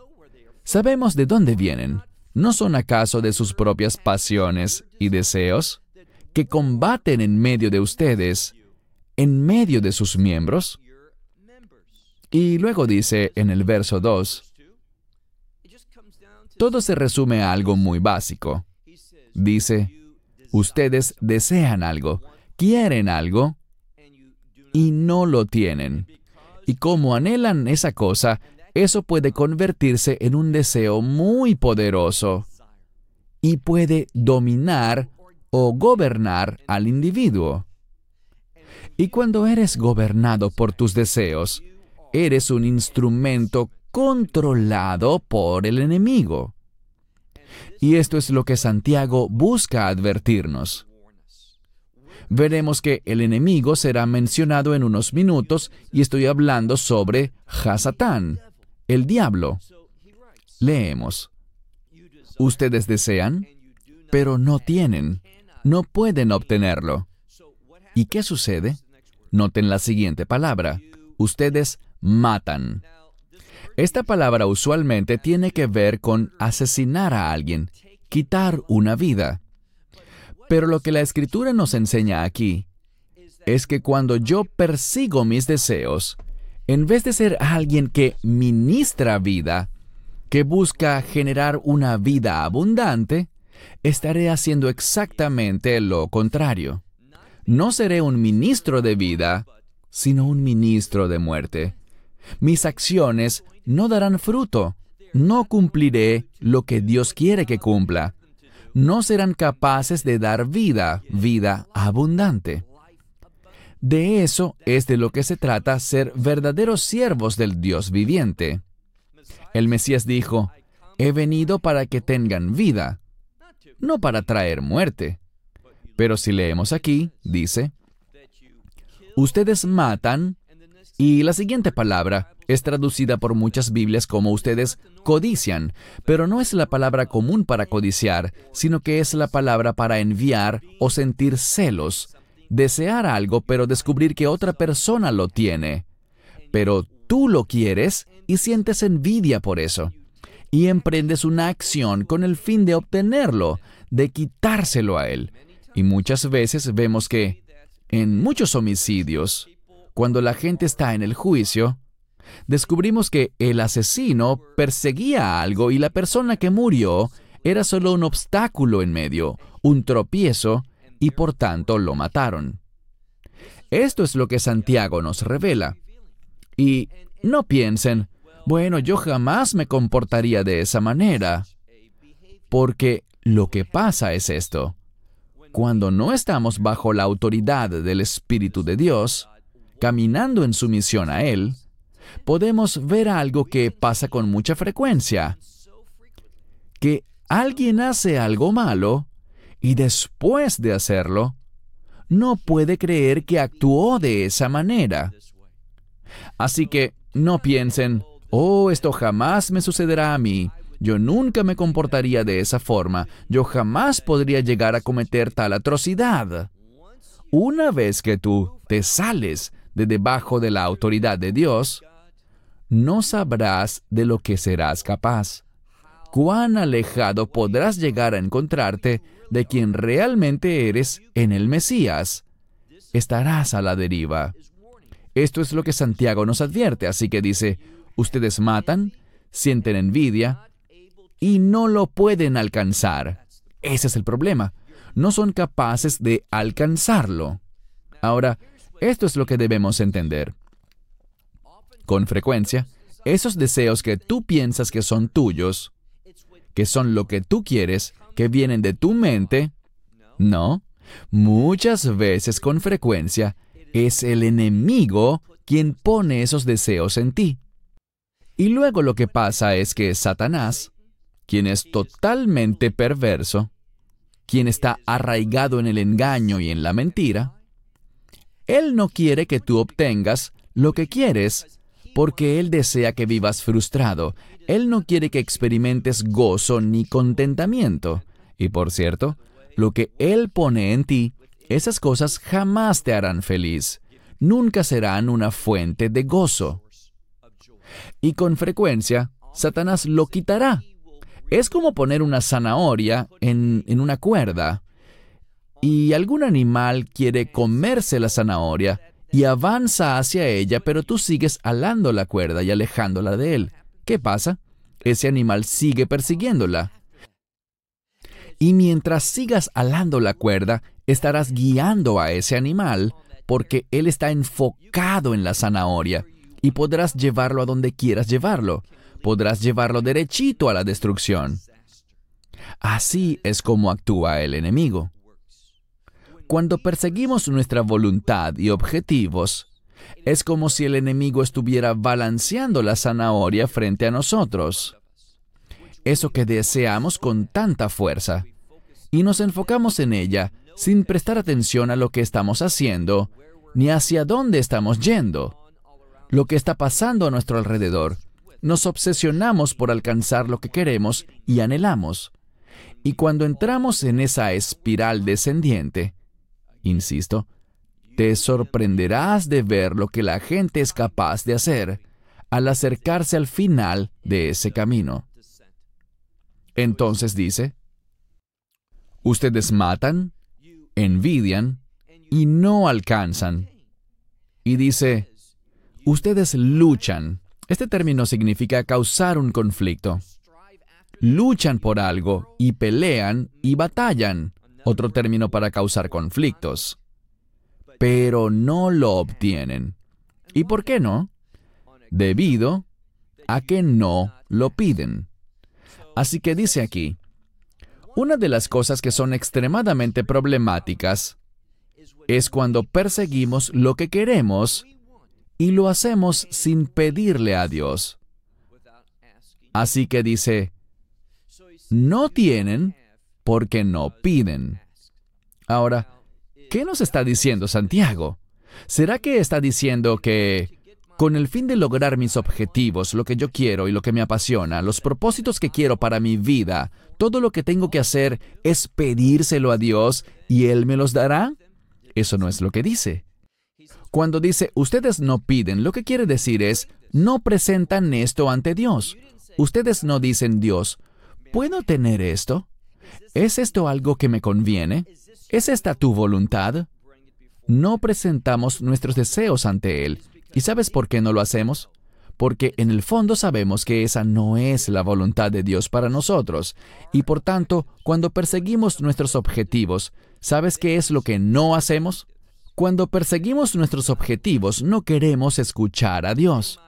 sabemos 0.63 1.15
de 1.15 1.25
dónde 1.25 1.55
vienen. 1.55 2.01
¿No 2.35 2.51
son 2.51 2.75
acaso 2.75 3.21
de 3.21 3.31
sus 3.31 3.53
propias 3.53 3.95
pasiones 3.97 4.85
y 4.99 5.09
deseos 5.09 5.81
que 6.33 6.47
combaten 6.47 7.21
en 7.21 7.39
medio 7.39 7.69
de 7.69 7.79
ustedes, 7.79 8.55
en 9.15 9.45
medio 9.45 9.81
de 9.81 9.91
sus 9.91 10.17
miembros? 10.17 10.79
Y 12.31 12.57
luego 12.57 12.87
dice 12.87 13.31
en 13.35 13.51
el 13.51 13.63
verso 13.63 13.99
2, 13.99 14.53
todo 16.57 16.81
se 16.81 16.95
resume 16.95 17.43
a 17.43 17.51
algo 17.51 17.75
muy 17.75 17.99
básico. 17.99 18.65
Dice, 19.33 19.91
ustedes 20.51 21.15
desean 21.19 21.83
algo, 21.83 22.21
quieren 22.55 23.09
algo 23.09 23.57
y 24.71 24.91
no 24.91 25.25
lo 25.25 25.45
tienen. 25.45 26.07
Y 26.65 26.75
como 26.75 27.15
anhelan 27.15 27.67
esa 27.67 27.91
cosa, 27.91 28.39
eso 28.73 29.03
puede 29.03 29.31
convertirse 29.31 30.17
en 30.21 30.35
un 30.35 30.51
deseo 30.51 31.01
muy 31.01 31.55
poderoso 31.55 32.45
y 33.41 33.57
puede 33.57 34.07
dominar 34.13 35.09
o 35.49 35.73
gobernar 35.73 36.59
al 36.67 36.87
individuo. 36.87 37.65
Y 38.97 39.09
cuando 39.09 39.45
eres 39.47 39.77
gobernado 39.77 40.49
por 40.49 40.73
tus 40.73 40.93
deseos, 40.93 41.63
eres 42.13 42.51
un 42.51 42.63
instrumento 42.65 43.69
controlado 43.91 45.19
por 45.19 45.67
el 45.67 45.79
enemigo. 45.79 46.55
Y 47.79 47.95
esto 47.95 48.17
es 48.17 48.29
lo 48.29 48.43
que 48.43 48.57
Santiago 48.57 49.27
busca 49.29 49.87
advertirnos. 49.87 50.87
Veremos 52.29 52.81
que 52.81 53.01
el 53.05 53.21
enemigo 53.21 53.75
será 53.75 54.05
mencionado 54.05 54.75
en 54.75 54.83
unos 54.83 55.13
minutos 55.13 55.71
y 55.91 56.01
estoy 56.01 56.25
hablando 56.25 56.77
sobre 56.77 57.33
Hasatán, 57.45 58.39
el 58.87 59.05
diablo. 59.05 59.59
Leemos. 60.59 61.29
Ustedes 62.37 62.87
desean, 62.87 63.47
pero 64.09 64.37
no 64.37 64.59
tienen, 64.59 65.21
no 65.63 65.83
pueden 65.83 66.31
obtenerlo. 66.31 67.07
¿Y 67.93 68.05
qué 68.05 68.23
sucede? 68.23 68.77
Noten 69.31 69.69
la 69.69 69.79
siguiente 69.79 70.25
palabra. 70.25 70.81
Ustedes 71.17 71.79
matan. 72.01 72.83
Esta 73.75 74.03
palabra 74.03 74.45
usualmente 74.45 75.17
tiene 75.17 75.51
que 75.51 75.65
ver 75.65 75.99
con 75.99 76.31
asesinar 76.37 77.13
a 77.13 77.31
alguien, 77.31 77.71
quitar 78.07 78.61
una 78.67 78.95
vida. 78.95 79.41
Pero 80.47 80.67
lo 80.67 80.79
que 80.79 80.91
la 80.91 81.01
escritura 81.01 81.53
nos 81.53 81.73
enseña 81.73 82.23
aquí 82.23 82.67
es 83.45 83.65
que 83.65 83.81
cuando 83.81 84.17
yo 84.17 84.45
persigo 84.45 85.25
mis 85.25 85.47
deseos, 85.47 86.17
en 86.67 86.85
vez 86.85 87.03
de 87.03 87.13
ser 87.13 87.37
alguien 87.39 87.87
que 87.87 88.15
ministra 88.21 89.17
vida, 89.17 89.69
que 90.29 90.43
busca 90.43 91.01
generar 91.01 91.59
una 91.63 91.97
vida 91.97 92.43
abundante, 92.43 93.29
estaré 93.81 94.29
haciendo 94.29 94.69
exactamente 94.69 95.81
lo 95.81 96.07
contrario. 96.07 96.83
No 97.45 97.71
seré 97.71 98.01
un 98.01 98.21
ministro 98.21 98.81
de 98.81 98.95
vida, 98.95 99.45
sino 99.89 100.25
un 100.25 100.43
ministro 100.43 101.07
de 101.07 101.19
muerte. 101.19 101.75
Mis 102.39 102.65
acciones 102.65 103.43
no 103.65 103.87
darán 103.87 104.19
fruto. 104.19 104.75
No 105.13 105.45
cumpliré 105.45 106.25
lo 106.39 106.63
que 106.63 106.81
Dios 106.81 107.13
quiere 107.13 107.45
que 107.45 107.59
cumpla. 107.59 108.15
No 108.73 109.03
serán 109.03 109.33
capaces 109.33 110.03
de 110.03 110.17
dar 110.17 110.47
vida, 110.47 111.03
vida 111.09 111.67
abundante. 111.73 112.63
De 113.79 114.23
eso 114.23 114.55
es 114.65 114.87
de 114.87 114.97
lo 114.97 115.09
que 115.09 115.23
se 115.23 115.37
trata 115.37 115.77
ser 115.79 116.13
verdaderos 116.15 116.81
siervos 116.81 117.35
del 117.35 117.59
Dios 117.59 117.91
viviente. 117.91 118.61
El 119.53 119.67
Mesías 119.67 120.05
dijo, 120.05 120.51
he 120.97 121.11
venido 121.11 121.59
para 121.59 121.85
que 121.85 122.01
tengan 122.01 122.55
vida, 122.55 123.01
no 123.79 123.99
para 123.99 124.21
traer 124.21 124.61
muerte. 124.61 125.19
Pero 125.95 126.17
si 126.17 126.31
leemos 126.31 126.71
aquí, 126.71 127.11
dice, 127.23 127.73
ustedes 129.15 129.65
matan, 129.65 130.37
y 131.05 131.21
la 131.23 131.33
siguiente 131.33 131.73
palabra, 131.73 132.29
es 132.47 132.63
traducida 132.63 133.17
por 133.17 133.35
muchas 133.35 133.73
Biblias 133.73 134.07
como 134.07 134.31
ustedes 134.31 134.79
codician, 135.03 135.73
pero 136.05 136.27
no 136.27 136.39
es 136.39 136.53
la 136.53 136.67
palabra 136.67 137.07
común 137.07 137.43
para 137.43 137.65
codiciar, 137.65 138.33
sino 138.53 138.79
que 138.79 138.99
es 138.99 139.13
la 139.13 139.27
palabra 139.27 139.73
para 139.73 139.99
enviar 139.99 140.61
o 140.79 140.89
sentir 140.89 141.37
celos, 141.37 142.15
desear 142.47 143.05
algo 143.05 143.41
pero 143.41 143.67
descubrir 143.67 144.15
que 144.15 144.27
otra 144.27 144.53
persona 144.53 145.11
lo 145.11 145.27
tiene. 145.27 145.85
Pero 146.51 146.87
tú 147.05 147.27
lo 147.27 147.43
quieres 147.43 148.07
y 148.25 148.37
sientes 148.37 148.81
envidia 148.81 149.41
por 149.41 149.59
eso. 149.59 149.91
Y 150.51 150.67
emprendes 150.67 151.25
una 151.25 151.49
acción 151.49 152.05
con 152.05 152.23
el 152.23 152.37
fin 152.37 152.63
de 152.63 152.75
obtenerlo, 152.75 153.59
de 153.89 154.07
quitárselo 154.07 154.97
a 154.97 155.09
él. 155.09 155.33
Y 155.75 155.83
muchas 155.83 156.29
veces 156.29 156.73
vemos 156.73 157.09
que, 157.09 157.43
en 157.89 158.23
muchos 158.23 158.55
homicidios, 158.55 159.49
cuando 159.93 160.21
la 160.21 160.33
gente 160.33 160.65
está 160.65 160.93
en 160.93 161.03
el 161.03 161.13
juicio, 161.13 161.77
descubrimos 162.47 163.09
que 163.09 163.33
el 163.39 163.59
asesino 163.59 164.39
perseguía 164.55 165.41
algo 165.41 165.71
y 165.71 165.77
la 165.77 165.89
persona 165.89 166.37
que 166.37 166.49
murió 166.49 167.09
era 167.43 167.63
solo 167.63 167.93
un 167.93 168.03
obstáculo 168.03 168.81
en 168.81 168.93
medio, 168.93 169.37
un 169.61 169.83
tropiezo, 169.83 170.63
y 170.99 171.11
por 171.11 171.33
tanto 171.33 171.77
lo 171.77 171.95
mataron. 171.95 172.61
Esto 173.69 174.03
es 174.03 174.15
lo 174.15 174.27
que 174.27 174.39
Santiago 174.39 175.01
nos 175.01 175.23
revela. 175.23 175.75
Y 176.55 176.89
no 177.21 177.43
piensen, 177.43 178.07
bueno, 178.45 178.79
yo 178.79 178.97
jamás 178.97 179.55
me 179.55 179.65
comportaría 179.65 180.43
de 180.43 180.61
esa 180.61 180.79
manera, 180.79 181.45
porque 182.47 183.03
lo 183.21 183.47
que 183.47 183.65
pasa 183.65 184.13
es 184.13 184.29
esto. 184.29 184.75
Cuando 185.51 185.91
no 185.91 186.13
estamos 186.13 186.59
bajo 186.59 186.93
la 186.93 187.03
autoridad 187.03 187.69
del 187.69 187.99
Espíritu 187.99 188.63
de 188.63 188.77
Dios, 188.77 189.27
caminando 189.83 190.45
en 190.45 190.53
sumisión 190.53 191.09
a 191.09 191.23
Él, 191.25 191.55
podemos 192.23 192.87
ver 192.87 193.09
algo 193.09 193.43
que 193.43 193.69
pasa 193.69 194.07
con 194.07 194.31
mucha 194.31 194.55
frecuencia, 194.55 195.37
que 196.79 197.03
alguien 197.27 197.81
hace 197.81 198.17
algo 198.17 198.53
malo 198.53 199.07
y 199.59 199.75
después 199.75 200.61
de 200.61 200.71
hacerlo, 200.71 201.35
no 202.07 202.37
puede 202.37 202.77
creer 202.77 203.25
que 203.25 203.41
actuó 203.41 203.99
de 203.99 204.23
esa 204.23 204.47
manera. 204.47 205.11
Así 206.37 206.67
que 206.67 206.93
no 207.13 207.39
piensen, 207.39 208.05
oh, 208.29 208.71
esto 208.71 208.93
jamás 208.93 209.51
me 209.51 209.59
sucederá 209.59 210.13
a 210.13 210.17
mí, 210.17 210.49
yo 210.79 210.97
nunca 210.97 211.43
me 211.43 211.57
comportaría 211.57 212.23
de 212.23 212.39
esa 212.39 212.61
forma, 212.61 213.09
yo 213.27 213.43
jamás 213.43 213.99
podría 213.99 214.39
llegar 214.39 214.75
a 214.75 214.81
cometer 214.81 215.33
tal 215.33 215.51
atrocidad. 215.51 216.51
Una 217.31 217.71
vez 217.71 218.01
que 218.01 218.17
tú 218.17 218.61
te 218.69 218.81
sales 218.81 219.51
de 219.73 219.85
debajo 219.85 220.39
de 220.39 220.51
la 220.51 220.63
autoridad 220.63 221.17
de 221.17 221.31
Dios, 221.31 221.83
no 222.69 223.01
sabrás 223.01 223.83
de 223.89 224.05
lo 224.05 224.19
que 224.19 224.37
serás 224.37 224.83
capaz. 224.83 225.43
Cuán 226.11 226.57
alejado 226.57 227.27
podrás 227.27 227.77
llegar 227.77 228.13
a 228.13 228.19
encontrarte 228.19 229.01
de 229.29 229.45
quien 229.45 229.73
realmente 229.73 230.69
eres 230.69 231.01
en 231.15 231.31
el 231.31 231.47
Mesías. 231.47 232.23
Estarás 232.93 233.53
a 233.53 233.61
la 233.61 233.75
deriva. 233.75 234.33
Esto 235.15 235.41
es 235.41 235.53
lo 235.53 235.63
que 235.63 235.73
Santiago 235.73 236.25
nos 236.25 236.41
advierte, 236.41 236.87
así 236.87 237.09
que 237.09 237.21
dice, 237.21 237.59
ustedes 237.95 238.39
matan, 238.39 238.93
sienten 239.31 239.75
envidia 239.75 240.49
y 241.19 241.39
no 241.39 241.67
lo 241.67 241.87
pueden 241.87 242.37
alcanzar. 242.37 243.25
Ese 243.61 243.87
es 243.87 243.95
el 243.95 244.03
problema. 244.03 244.53
No 244.95 245.11
son 245.11 245.31
capaces 245.31 246.01
de 246.01 246.25
alcanzarlo. 246.29 247.39
Ahora, 248.01 248.37
esto 248.79 249.05
es 249.05 249.15
lo 249.15 249.25
que 249.25 249.37
debemos 249.37 249.79
entender. 249.79 250.33
Con 251.85 252.07
frecuencia, 252.07 252.67
esos 253.05 253.37
deseos 253.37 253.83
que 253.83 253.97
tú 253.97 254.23
piensas 254.23 254.71
que 254.71 254.81
son 254.81 255.09
tuyos, 255.09 255.73
que 256.53 256.65
son 256.65 256.95
lo 256.95 257.07
que 257.07 257.21
tú 257.21 257.43
quieres, 257.43 257.93
que 258.15 258.27
vienen 258.27 258.61
de 258.61 258.73
tu 258.73 258.93
mente, 258.93 259.51
no, 260.17 260.63
muchas 261.11 261.97
veces 261.97 262.39
con 262.39 262.61
frecuencia 262.61 263.35
es 263.73 264.03
el 264.03 264.23
enemigo 264.23 265.23
quien 265.45 265.73
pone 265.73 266.21
esos 266.21 266.45
deseos 266.45 266.97
en 266.97 267.11
ti. 267.11 267.39
Y 268.37 268.49
luego 268.49 268.81
lo 268.81 268.95
que 268.95 269.07
pasa 269.07 269.55
es 269.55 269.73
que 269.73 269.93
Satanás, 269.95 270.71
quien 271.25 271.47
es 271.47 271.69
totalmente 271.69 272.71
perverso, 272.71 273.51
quien 274.25 274.47
está 274.47 274.79
arraigado 274.85 275.59
en 275.59 275.67
el 275.67 275.77
engaño 275.77 276.39
y 276.39 276.49
en 276.49 276.63
la 276.63 276.73
mentira, 276.73 277.42
él 278.47 278.75
no 278.75 278.89
quiere 278.89 279.25
que 279.27 279.39
tú 279.39 279.57
obtengas 279.59 280.33
lo 280.53 280.73
que 280.73 280.87
quieres 280.87 281.59
porque 281.93 282.39
Él 282.39 282.49
desea 282.49 282.93
que 282.93 283.05
vivas 283.05 283.43
frustrado. 283.43 284.15
Él 284.47 284.69
no 284.69 284.83
quiere 284.83 285.09
que 285.09 285.19
experimentes 285.19 286.03
gozo 286.03 286.59
ni 286.59 286.85
contentamiento. 286.85 288.03
Y 288.37 288.49
por 288.49 288.71
cierto, 288.71 289.17
lo 289.55 289.71
que 289.71 289.91
Él 289.99 290.29
pone 290.29 290.73
en 290.73 290.83
ti, 290.83 291.13
esas 291.49 291.79
cosas 291.79 292.19
jamás 292.19 292.83
te 292.83 292.93
harán 292.93 293.21
feliz. 293.21 293.81
Nunca 294.19 294.63
serán 294.63 295.09
una 295.09 295.31
fuente 295.31 295.89
de 295.89 296.03
gozo. 296.03 296.63
Y 298.01 298.13
con 298.13 298.37
frecuencia, 298.37 299.11
Satanás 299.33 299.85
lo 299.85 300.07
quitará. 300.07 300.63
Es 301.29 301.49
como 301.49 301.73
poner 301.73 302.01
una 302.01 302.21
zanahoria 302.21 303.07
en, 303.21 303.63
en 303.67 303.79
una 303.79 303.97
cuerda. 303.97 304.62
Y 305.63 305.93
algún 305.93 306.25
animal 306.25 306.89
quiere 306.89 307.31
comerse 307.31 307.97
la 307.97 308.09
zanahoria 308.09 308.81
y 309.09 309.23
avanza 309.23 309.97
hacia 309.97 310.27
ella, 310.27 310.59
pero 310.59 310.83
tú 310.83 310.97
sigues 310.97 311.39
alando 311.41 311.93
la 311.93 312.05
cuerda 312.05 312.43
y 312.43 312.51
alejándola 312.51 313.15
de 313.15 313.35
él. 313.35 313.53
¿Qué 313.85 313.97
pasa? 313.97 314.39
Ese 314.81 315.07
animal 315.07 315.45
sigue 315.45 315.87
persiguiéndola. 315.87 316.73
Y 318.39 318.51
mientras 318.51 319.05
sigas 319.05 319.51
alando 319.53 320.01
la 320.01 320.13
cuerda, 320.13 320.63
estarás 320.85 321.31
guiando 321.31 322.01
a 322.01 322.11
ese 322.11 322.35
animal 322.35 322.93
porque 323.25 323.65
él 323.71 323.87
está 323.87 324.11
enfocado 324.11 325.13
en 325.13 325.23
la 325.23 325.33
zanahoria 325.33 326.05
y 326.41 326.51
podrás 326.51 326.93
llevarlo 326.93 327.41
a 327.41 327.45
donde 327.45 327.71
quieras 327.71 328.07
llevarlo. 328.07 328.63
Podrás 329.01 329.39
llevarlo 329.39 329.81
derechito 329.81 330.49
a 330.49 330.53
la 330.53 330.65
destrucción. 330.65 331.39
Así 332.59 333.21
es 333.23 333.41
como 333.41 333.71
actúa 333.71 334.23
el 334.23 334.33
enemigo. 334.33 334.91
Cuando 336.33 336.57
perseguimos 336.57 337.27
nuestra 337.27 337.61
voluntad 337.61 338.39
y 338.39 338.49
objetivos, 338.49 339.45
es 340.03 340.23
como 340.23 340.49
si 340.49 340.65
el 340.65 340.73
enemigo 340.73 341.21
estuviera 341.21 341.75
balanceando 341.75 342.63
la 342.63 342.75
zanahoria 342.75 343.47
frente 343.47 343.85
a 343.85 343.91
nosotros. 343.91 344.75
Eso 345.83 346.09
que 346.09 346.25
deseamos 346.25 346.97
con 346.97 347.27
tanta 347.27 347.69
fuerza. 347.69 348.25
Y 348.89 349.03
nos 349.03 349.19
enfocamos 349.19 349.79
en 349.79 349.93
ella 349.93 350.31
sin 350.55 350.85
prestar 350.85 351.19
atención 351.19 351.69
a 351.69 351.75
lo 351.75 351.89
que 351.89 352.01
estamos 352.01 352.41
haciendo, 352.41 353.11
ni 353.53 353.69
hacia 353.69 354.03
dónde 354.03 354.39
estamos 354.39 354.79
yendo, 354.79 355.37
lo 356.09 356.25
que 356.25 356.35
está 356.35 356.55
pasando 356.55 357.05
a 357.05 357.11
nuestro 357.11 357.37
alrededor. 357.37 357.97
Nos 358.41 358.65
obsesionamos 358.65 359.53
por 359.53 359.69
alcanzar 359.69 360.31
lo 360.31 360.39
que 360.39 360.49
queremos 360.49 361.05
y 361.27 361.41
anhelamos. 361.41 362.11
Y 362.81 362.93
cuando 362.93 363.23
entramos 363.23 363.83
en 363.83 363.99
esa 363.99 364.33
espiral 364.33 365.05
descendiente, 365.05 365.93
insisto, 366.63 367.27
te 367.95 368.15
sorprenderás 368.15 369.29
de 369.29 369.43
ver 369.43 369.75
lo 369.75 369.87
que 369.87 370.01
la 370.03 370.19
gente 370.19 370.61
es 370.61 370.73
capaz 370.73 371.23
de 371.25 371.35
hacer 371.35 371.81
al 372.29 372.47
acercarse 372.47 373.15
al 373.15 373.27
final 373.27 373.91
de 374.03 374.29
ese 374.29 374.51
camino. 374.51 375.07
Entonces 376.55 377.15
dice, 377.15 377.55
ustedes 379.03 379.51
matan, 379.51 380.13
envidian 380.75 381.59
y 382.09 382.25
no 382.25 382.67
alcanzan. 382.67 383.49
Y 384.43 384.55
dice, 384.55 385.13
ustedes 385.85 386.33
luchan. 386.33 387.21
Este 387.47 387.67
término 387.67 388.05
significa 388.05 388.63
causar 388.63 389.17
un 389.17 389.31
conflicto. 389.31 389.99
Luchan 390.99 391.59
por 391.59 391.79
algo 391.79 392.35
y 392.39 392.53
pelean 392.53 393.29
y 393.41 393.55
batallan. 393.55 394.32
Otro 394.65 394.89
término 394.89 395.29
para 395.29 395.51
causar 395.51 395.89
conflictos 395.89 396.79
pero 397.83 398.29
no 398.29 398.71
lo 398.71 398.93
obtienen. 398.93 399.75
¿Y 400.33 400.45
por 400.45 400.63
qué 400.63 400.79
no? 400.79 401.09
Debido 401.91 402.65
a 403.27 403.41
que 403.41 403.61
no 403.61 404.13
lo 404.29 404.51
piden. 404.51 405.07
Así 405.93 406.21
que 406.21 406.33
dice 406.33 406.61
aquí, 406.61 406.97
una 407.95 408.15
de 408.15 408.29
las 408.29 408.47
cosas 408.47 408.81
que 408.81 408.91
son 408.91 409.13
extremadamente 409.13 410.05
problemáticas 410.05 411.17
es 412.07 412.29
cuando 412.29 412.63
perseguimos 412.63 413.53
lo 413.53 413.75
que 413.75 413.89
queremos 413.89 414.65
y 415.37 415.51
lo 415.51 415.67
hacemos 415.67 416.25
sin 416.31 416.67
pedirle 416.67 417.35
a 417.35 417.49
Dios. 417.49 417.99
Así 419.51 419.87
que 419.87 420.03
dice, 420.03 420.53
no 421.69 422.07
tienen 422.07 422.77
porque 423.23 423.63
no 423.63 423.93
piden. 424.01 424.61
Ahora, 425.47 425.93
¿Qué 426.53 426.65
nos 426.65 426.81
está 426.81 427.03
diciendo 427.03 427.47
Santiago? 427.47 428.19
¿Será 428.67 428.99
que 428.99 429.17
está 429.17 429.41
diciendo 429.41 429.97
que 429.97 430.59
con 430.99 431.15
el 431.15 431.27
fin 431.27 431.47
de 431.47 431.55
lograr 431.55 431.97
mis 431.97 432.15
objetivos, 432.15 432.93
lo 432.93 433.05
que 433.05 433.15
yo 433.15 433.31
quiero 433.31 433.67
y 433.67 433.71
lo 433.71 433.81
que 433.81 433.91
me 433.91 434.01
apasiona, 434.01 434.61
los 434.61 434.79
propósitos 434.79 435.39
que 435.39 435.49
quiero 435.49 435.77
para 435.77 435.99
mi 435.99 436.15
vida, 436.15 436.71
todo 436.99 437.19
lo 437.19 437.31
que 437.31 437.41
tengo 437.41 437.71
que 437.71 437.79
hacer 437.79 438.19
es 438.43 438.67
pedírselo 438.67 439.51
a 439.51 439.57
Dios 439.57 440.05
y 440.29 440.45
Él 440.45 440.67
me 440.67 440.77
los 440.77 440.93
dará? 440.93 441.33
Eso 441.95 442.19
no 442.19 442.27
es 442.27 442.39
lo 442.39 442.51
que 442.51 442.61
dice. 442.61 443.03
Cuando 443.89 444.19
dice 444.19 444.51
ustedes 444.53 444.99
no 444.99 445.25
piden, 445.25 445.63
lo 445.63 445.71
que 445.71 445.83
quiere 445.83 446.05
decir 446.05 446.43
es 446.43 446.67
no 446.91 447.17
presentan 447.17 447.95
esto 447.95 448.29
ante 448.29 448.53
Dios. 448.53 448.95
Ustedes 449.39 449.83
no 449.83 449.99
dicen 449.99 450.39
Dios, 450.39 450.77
¿puedo 451.31 451.63
tener 451.63 451.99
esto? 451.99 452.47
¿Es 453.13 453.37
esto 453.37 453.67
algo 453.67 453.95
que 453.95 454.09
me 454.09 454.21
conviene? 454.21 454.85
¿Es 455.29 455.49
esta 455.49 455.75
tu 455.75 455.93
voluntad? 455.93 456.67
No 457.47 457.77
presentamos 457.77 458.61
nuestros 458.61 458.95
deseos 458.95 459.45
ante 459.45 459.85
Él. 459.85 460.01
¿Y 460.33 460.41
sabes 460.41 460.69
por 460.69 460.87
qué 460.87 461.01
no 461.01 461.13
lo 461.13 461.21
hacemos? 461.21 461.69
Porque 462.17 462.53
en 462.57 462.71
el 462.71 462.83
fondo 462.83 463.15
sabemos 463.15 463.65
que 463.65 463.83
esa 463.83 464.03
no 464.03 464.37
es 464.37 464.69
la 464.69 464.81
voluntad 464.81 465.31
de 465.31 465.43
Dios 465.43 465.69
para 465.69 465.89
nosotros. 465.89 466.55
Y 466.91 467.03
por 467.03 467.21
tanto, 467.21 467.65
cuando 467.83 468.11
perseguimos 468.11 468.81
nuestros 468.81 469.15
objetivos, 469.15 469.93
¿sabes 470.19 470.57
qué 470.57 470.75
es 470.75 470.91
lo 470.91 471.01
que 471.01 471.19
no 471.19 471.55
hacemos? 471.55 472.07
Cuando 472.55 472.87
perseguimos 472.87 473.55
nuestros 473.55 473.89
objetivos, 473.89 474.61
no 474.61 474.83
queremos 474.83 475.39
escuchar 475.39 476.05
a 476.05 476.13
Dios. 476.13 476.59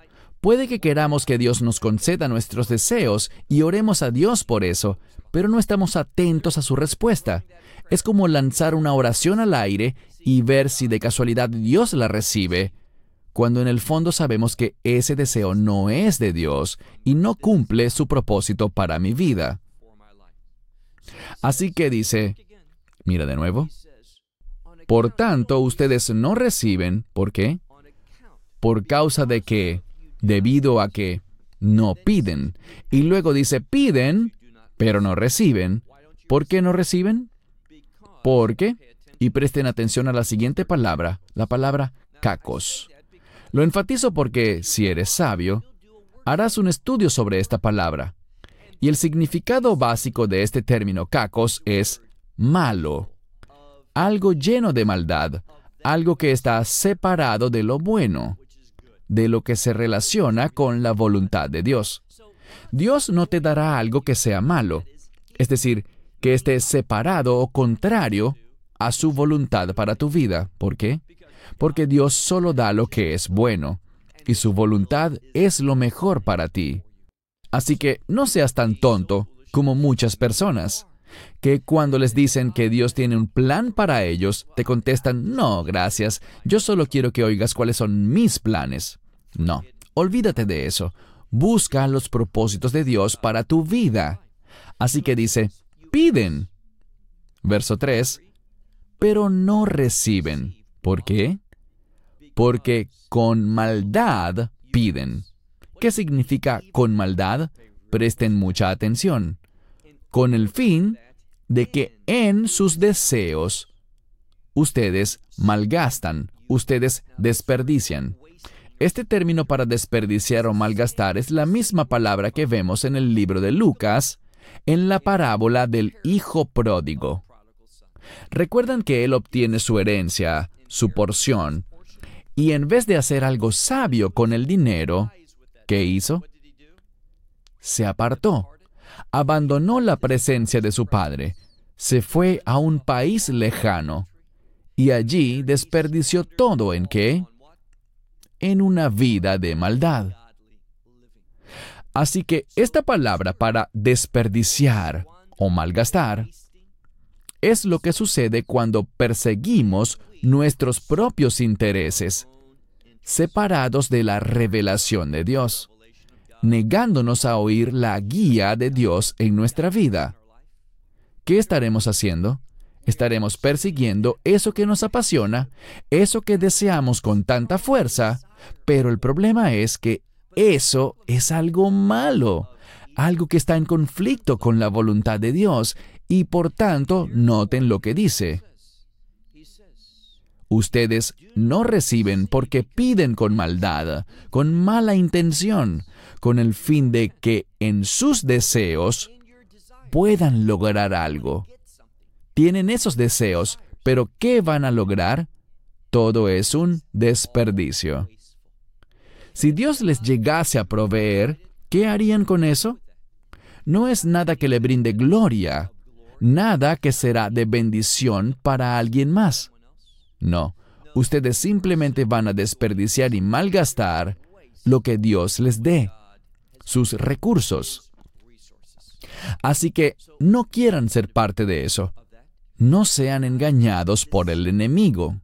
Puede 0.41 0.67
que 0.67 0.79
queramos 0.79 1.25
que 1.25 1.37
Dios 1.37 1.61
nos 1.61 1.79
conceda 1.79 2.27
nuestros 2.27 2.67
deseos 2.67 3.31
y 3.47 3.61
oremos 3.61 4.01
a 4.01 4.11
Dios 4.11 4.43
por 4.43 4.63
eso, 4.63 4.99
pero 5.35 5.49
no 5.49 5.59
estamos 5.59 5.97
atentos 5.97 6.57
a 6.57 6.61
su 6.61 6.77
respuesta. 6.77 7.43
Es 7.89 8.03
como 8.03 8.29
lanzar 8.29 8.73
una 8.73 8.93
oración 8.93 9.41
al 9.41 9.53
aire 9.53 9.97
y 10.17 10.43
ver 10.43 10.69
si 10.69 10.87
de 10.87 10.97
casualidad 10.97 11.49
Dios 11.49 11.91
la 11.91 12.07
recibe, 12.07 12.71
cuando 13.33 13.61
en 13.61 13.67
el 13.67 13.81
fondo 13.81 14.13
sabemos 14.13 14.55
que 14.55 14.75
ese 14.85 15.17
deseo 15.17 15.53
no 15.53 15.89
es 15.89 16.19
de 16.19 16.31
Dios 16.31 16.79
y 17.03 17.15
no 17.15 17.35
cumple 17.35 17.89
su 17.89 18.07
propósito 18.07 18.69
para 18.69 18.97
mi 18.97 19.13
vida. 19.13 19.59
Así 21.41 21.73
que 21.73 21.89
dice, 21.89 22.37
mira 23.03 23.25
de 23.25 23.35
nuevo, 23.35 23.67
por 24.87 25.11
tanto 25.11 25.59
ustedes 25.59 26.11
no 26.11 26.33
reciben, 26.33 27.03
¿por 27.11 27.33
qué? 27.33 27.59
Por 28.61 28.87
causa 28.87 29.25
de 29.25 29.41
que, 29.41 29.81
debido 30.21 30.79
a 30.79 30.87
que 30.87 31.19
no 31.59 31.93
piden. 31.93 32.57
Y 32.89 33.01
luego 33.01 33.33
dice, 33.33 33.59
piden 33.59 34.31
pero 34.77 35.01
no 35.01 35.15
reciben. 35.15 35.83
¿Por 36.27 36.47
qué 36.47 36.61
no 36.61 36.73
reciben? 36.73 37.29
Porque, 38.23 38.75
y 39.19 39.29
presten 39.29 39.67
atención 39.67 40.07
a 40.07 40.13
la 40.13 40.23
siguiente 40.23 40.65
palabra, 40.65 41.21
la 41.33 41.45
palabra 41.45 41.93
cacos. 42.21 42.89
Lo 43.51 43.63
enfatizo 43.63 44.13
porque, 44.13 44.63
si 44.63 44.87
eres 44.87 45.09
sabio, 45.09 45.63
harás 46.25 46.57
un 46.57 46.67
estudio 46.67 47.09
sobre 47.09 47.39
esta 47.39 47.57
palabra. 47.59 48.15
Y 48.79 48.89
el 48.89 48.95
significado 48.95 49.77
básico 49.77 50.27
de 50.27 50.43
este 50.43 50.61
término 50.61 51.05
cacos 51.05 51.61
es 51.65 52.01
malo, 52.35 53.11
algo 53.93 54.33
lleno 54.33 54.73
de 54.73 54.85
maldad, 54.85 55.43
algo 55.83 56.17
que 56.17 56.31
está 56.31 56.63
separado 56.65 57.49
de 57.49 57.63
lo 57.63 57.79
bueno, 57.79 58.37
de 59.07 59.29
lo 59.29 59.41
que 59.41 59.55
se 59.55 59.71
relaciona 59.71 60.49
con 60.49 60.83
la 60.83 60.91
voluntad 60.91 61.49
de 61.49 61.63
Dios. 61.63 62.03
Dios 62.71 63.09
no 63.09 63.27
te 63.27 63.41
dará 63.41 63.77
algo 63.77 64.01
que 64.01 64.15
sea 64.15 64.41
malo, 64.41 64.83
es 65.37 65.49
decir, 65.49 65.85
que 66.19 66.33
esté 66.33 66.59
separado 66.59 67.37
o 67.37 67.47
contrario 67.47 68.35
a 68.79 68.91
su 68.91 69.11
voluntad 69.11 69.73
para 69.75 69.95
tu 69.95 70.09
vida. 70.09 70.49
¿Por 70.57 70.77
qué? 70.77 71.01
Porque 71.57 71.87
Dios 71.87 72.13
solo 72.13 72.53
da 72.53 72.73
lo 72.73 72.87
que 72.87 73.13
es 73.13 73.29
bueno, 73.29 73.79
y 74.25 74.35
su 74.35 74.53
voluntad 74.53 75.13
es 75.33 75.59
lo 75.59 75.75
mejor 75.75 76.23
para 76.23 76.47
ti. 76.47 76.81
Así 77.51 77.77
que 77.77 78.01
no 78.07 78.25
seas 78.25 78.53
tan 78.53 78.79
tonto 78.79 79.29
como 79.51 79.75
muchas 79.75 80.15
personas, 80.15 80.87
que 81.39 81.61
cuando 81.61 81.97
les 81.99 82.13
dicen 82.13 82.51
que 82.51 82.69
Dios 82.69 82.93
tiene 82.93 83.15
un 83.15 83.27
plan 83.27 83.71
para 83.71 84.03
ellos, 84.03 84.47
te 84.55 84.65
contestan, 84.65 85.33
no, 85.33 85.63
gracias, 85.63 86.21
yo 86.43 86.59
solo 86.59 86.87
quiero 86.87 87.11
que 87.11 87.23
oigas 87.23 87.53
cuáles 87.53 87.77
son 87.77 88.09
mis 88.09 88.39
planes. 88.39 88.99
No, 89.37 89.63
olvídate 89.93 90.45
de 90.45 90.65
eso 90.65 90.91
busca 91.29 91.87
los 91.87 92.09
propósitos 92.09 92.71
de 92.71 92.83
Dios 92.83 93.17
para 93.17 93.43
tu 93.43 93.63
vida. 93.63 94.21
Así 94.79 95.01
que 95.01 95.15
dice, 95.15 95.51
piden. 95.91 96.49
Verso 97.43 97.77
3, 97.77 98.21
pero 98.99 99.29
no 99.29 99.65
reciben. 99.65 100.65
¿Por 100.81 101.03
qué? 101.03 101.39
Porque 102.33 102.89
con 103.09 103.47
maldad 103.47 104.51
piden. 104.71 105.25
¿Qué 105.79 105.91
significa 105.91 106.61
con 106.71 106.95
maldad? 106.95 107.51
Presten 107.89 108.35
mucha 108.35 108.69
atención. 108.69 109.37
Con 110.09 110.33
el 110.33 110.49
fin 110.49 110.97
de 111.47 111.69
que 111.69 111.99
en 112.07 112.47
sus 112.47 112.79
deseos 112.79 113.67
ustedes 114.53 115.19
malgastan, 115.37 116.31
ustedes 116.47 117.03
desperdician. 117.17 118.17
Este 118.79 119.05
término 119.05 119.45
para 119.45 119.65
desperdiciar 119.65 120.47
o 120.47 120.53
malgastar 120.53 121.17
es 121.17 121.31
la 121.31 121.45
misma 121.45 121.85
palabra 121.85 122.31
que 122.31 122.45
vemos 122.45 122.83
en 122.83 122.97
el 122.97 123.13
libro 123.13 123.39
de 123.39 123.53
Lucas, 123.53 124.19
en 124.65 124.89
la 124.89 124.99
parábola 124.99 125.65
del 125.65 125.95
Hijo 126.03 126.45
Pródigo. 126.45 127.23
Recuerdan 128.29 128.81
que 128.83 129.05
él 129.05 129.13
obtiene 129.13 129.59
su 129.59 129.79
herencia, 129.79 130.51
su 130.67 130.89
porción, 130.89 131.65
y 132.35 132.51
en 132.51 132.67
vez 132.67 132.85
de 132.85 132.97
hacer 132.97 133.23
algo 133.23 133.53
sabio 133.53 134.09
con 134.09 134.33
el 134.33 134.45
dinero, 134.45 135.09
¿qué 135.67 135.85
hizo? 135.85 136.23
Se 137.59 137.85
apartó, 137.85 138.49
abandonó 139.09 139.79
la 139.79 139.95
presencia 139.95 140.59
de 140.59 140.73
su 140.73 140.85
padre, 140.85 141.37
se 141.77 142.01
fue 142.01 142.41
a 142.45 142.57
un 142.57 142.81
país 142.81 143.29
lejano, 143.29 144.09
y 144.75 144.91
allí 144.91 145.43
desperdició 145.43 146.25
todo 146.25 146.73
en 146.73 146.87
qué? 146.87 147.25
En 148.39 148.61
una 148.61 148.89
vida 148.89 149.37
de 149.37 149.55
maldad. 149.55 150.13
Así 151.93 152.23
que 152.23 152.45
esta 152.55 152.81
palabra 152.81 153.33
para 153.33 153.69
desperdiciar 153.73 155.05
o 155.37 155.49
malgastar 155.49 156.27
es 157.41 157.63
lo 157.63 157.79
que 157.79 157.93
sucede 157.93 158.43
cuando 158.43 158.83
perseguimos 158.83 159.99
nuestros 160.21 160.81
propios 160.81 161.39
intereses, 161.39 162.27
separados 163.01 163.89
de 163.89 164.03
la 164.03 164.19
revelación 164.19 165.11
de 165.11 165.23
Dios, 165.23 165.69
negándonos 166.41 167.23
a 167.23 167.37
oír 167.37 167.73
la 167.73 167.99
guía 167.99 168.55
de 168.55 168.71
Dios 168.71 169.15
en 169.19 169.35
nuestra 169.35 169.69
vida. 169.69 170.15
¿Qué 171.23 171.37
estaremos 171.37 171.87
haciendo? 171.87 172.41
Estaremos 172.85 173.37
persiguiendo 173.37 174.19
eso 174.23 174.53
que 174.53 174.65
nos 174.65 174.83
apasiona, 174.83 175.49
eso 175.89 176.21
que 176.21 176.37
deseamos 176.37 177.01
con 177.01 177.23
tanta 177.23 177.57
fuerza, 177.57 178.19
pero 178.63 178.89
el 178.89 178.99
problema 178.99 179.53
es 179.53 179.77
que 179.77 180.01
eso 180.35 180.95
es 181.07 181.31
algo 181.31 181.71
malo, 181.71 182.49
algo 182.95 183.27
que 183.27 183.37
está 183.37 183.57
en 183.57 183.65
conflicto 183.65 184.37
con 184.37 184.59
la 184.59 184.67
voluntad 184.67 185.19
de 185.19 185.31
Dios 185.31 185.75
y 186.07 186.25
por 186.25 186.51
tanto 186.51 187.09
noten 187.11 187.69
lo 187.69 187.79
que 187.79 187.93
dice. 187.93 188.43
Ustedes 190.47 191.15
no 191.33 191.63
reciben 191.63 192.27
porque 192.27 192.63
piden 192.63 193.15
con 193.15 193.35
maldad, 193.35 194.05
con 194.29 194.53
mala 194.53 194.93
intención, 194.93 195.83
con 196.19 196.37
el 196.37 196.53
fin 196.53 196.91
de 196.91 197.09
que 197.09 197.47
en 197.59 197.83
sus 197.83 198.27
deseos 198.27 199.09
puedan 199.89 200.45
lograr 200.45 200.93
algo. 200.93 201.47
Tienen 202.35 202.69
esos 202.69 202.97
deseos, 202.97 203.59
pero 203.81 204.11
¿qué 204.19 204.41
van 204.41 204.65
a 204.65 204.71
lograr? 204.71 205.29
Todo 205.89 206.27
es 206.27 206.53
un 206.53 206.83
desperdicio. 206.91 208.09
Si 209.31 209.53
Dios 209.53 209.79
les 209.79 210.01
llegase 210.01 210.59
a 210.59 210.65
proveer, 210.65 211.39
¿qué 211.69 211.87
harían 211.87 212.25
con 212.25 212.43
eso? 212.43 212.79
No 213.63 213.87
es 213.87 214.03
nada 214.03 214.35
que 214.35 214.49
le 214.49 214.59
brinde 214.59 214.91
gloria, 214.91 215.71
nada 216.19 216.75
que 216.75 216.91
será 216.91 217.29
de 217.29 217.45
bendición 217.45 218.37
para 218.41 218.77
alguien 218.77 219.11
más. 219.11 219.51
No, 220.19 220.57
ustedes 220.93 221.37
simplemente 221.37 222.03
van 222.03 222.27
a 222.27 222.33
desperdiciar 222.33 223.15
y 223.15 223.21
malgastar 223.21 224.17
lo 224.65 224.81
que 224.81 224.97
Dios 224.97 225.39
les 225.39 225.63
dé, 225.63 225.89
sus 226.65 226.91
recursos. 226.93 227.91
Así 229.41 229.71
que 229.71 229.95
no 230.19 230.43
quieran 230.43 230.89
ser 230.89 231.07
parte 231.07 231.45
de 231.45 231.63
eso. 231.63 231.93
No 232.57 232.85
sean 232.85 233.23
engañados 233.23 234.05
por 234.05 234.29
el 234.29 234.47
enemigo. 234.47 235.19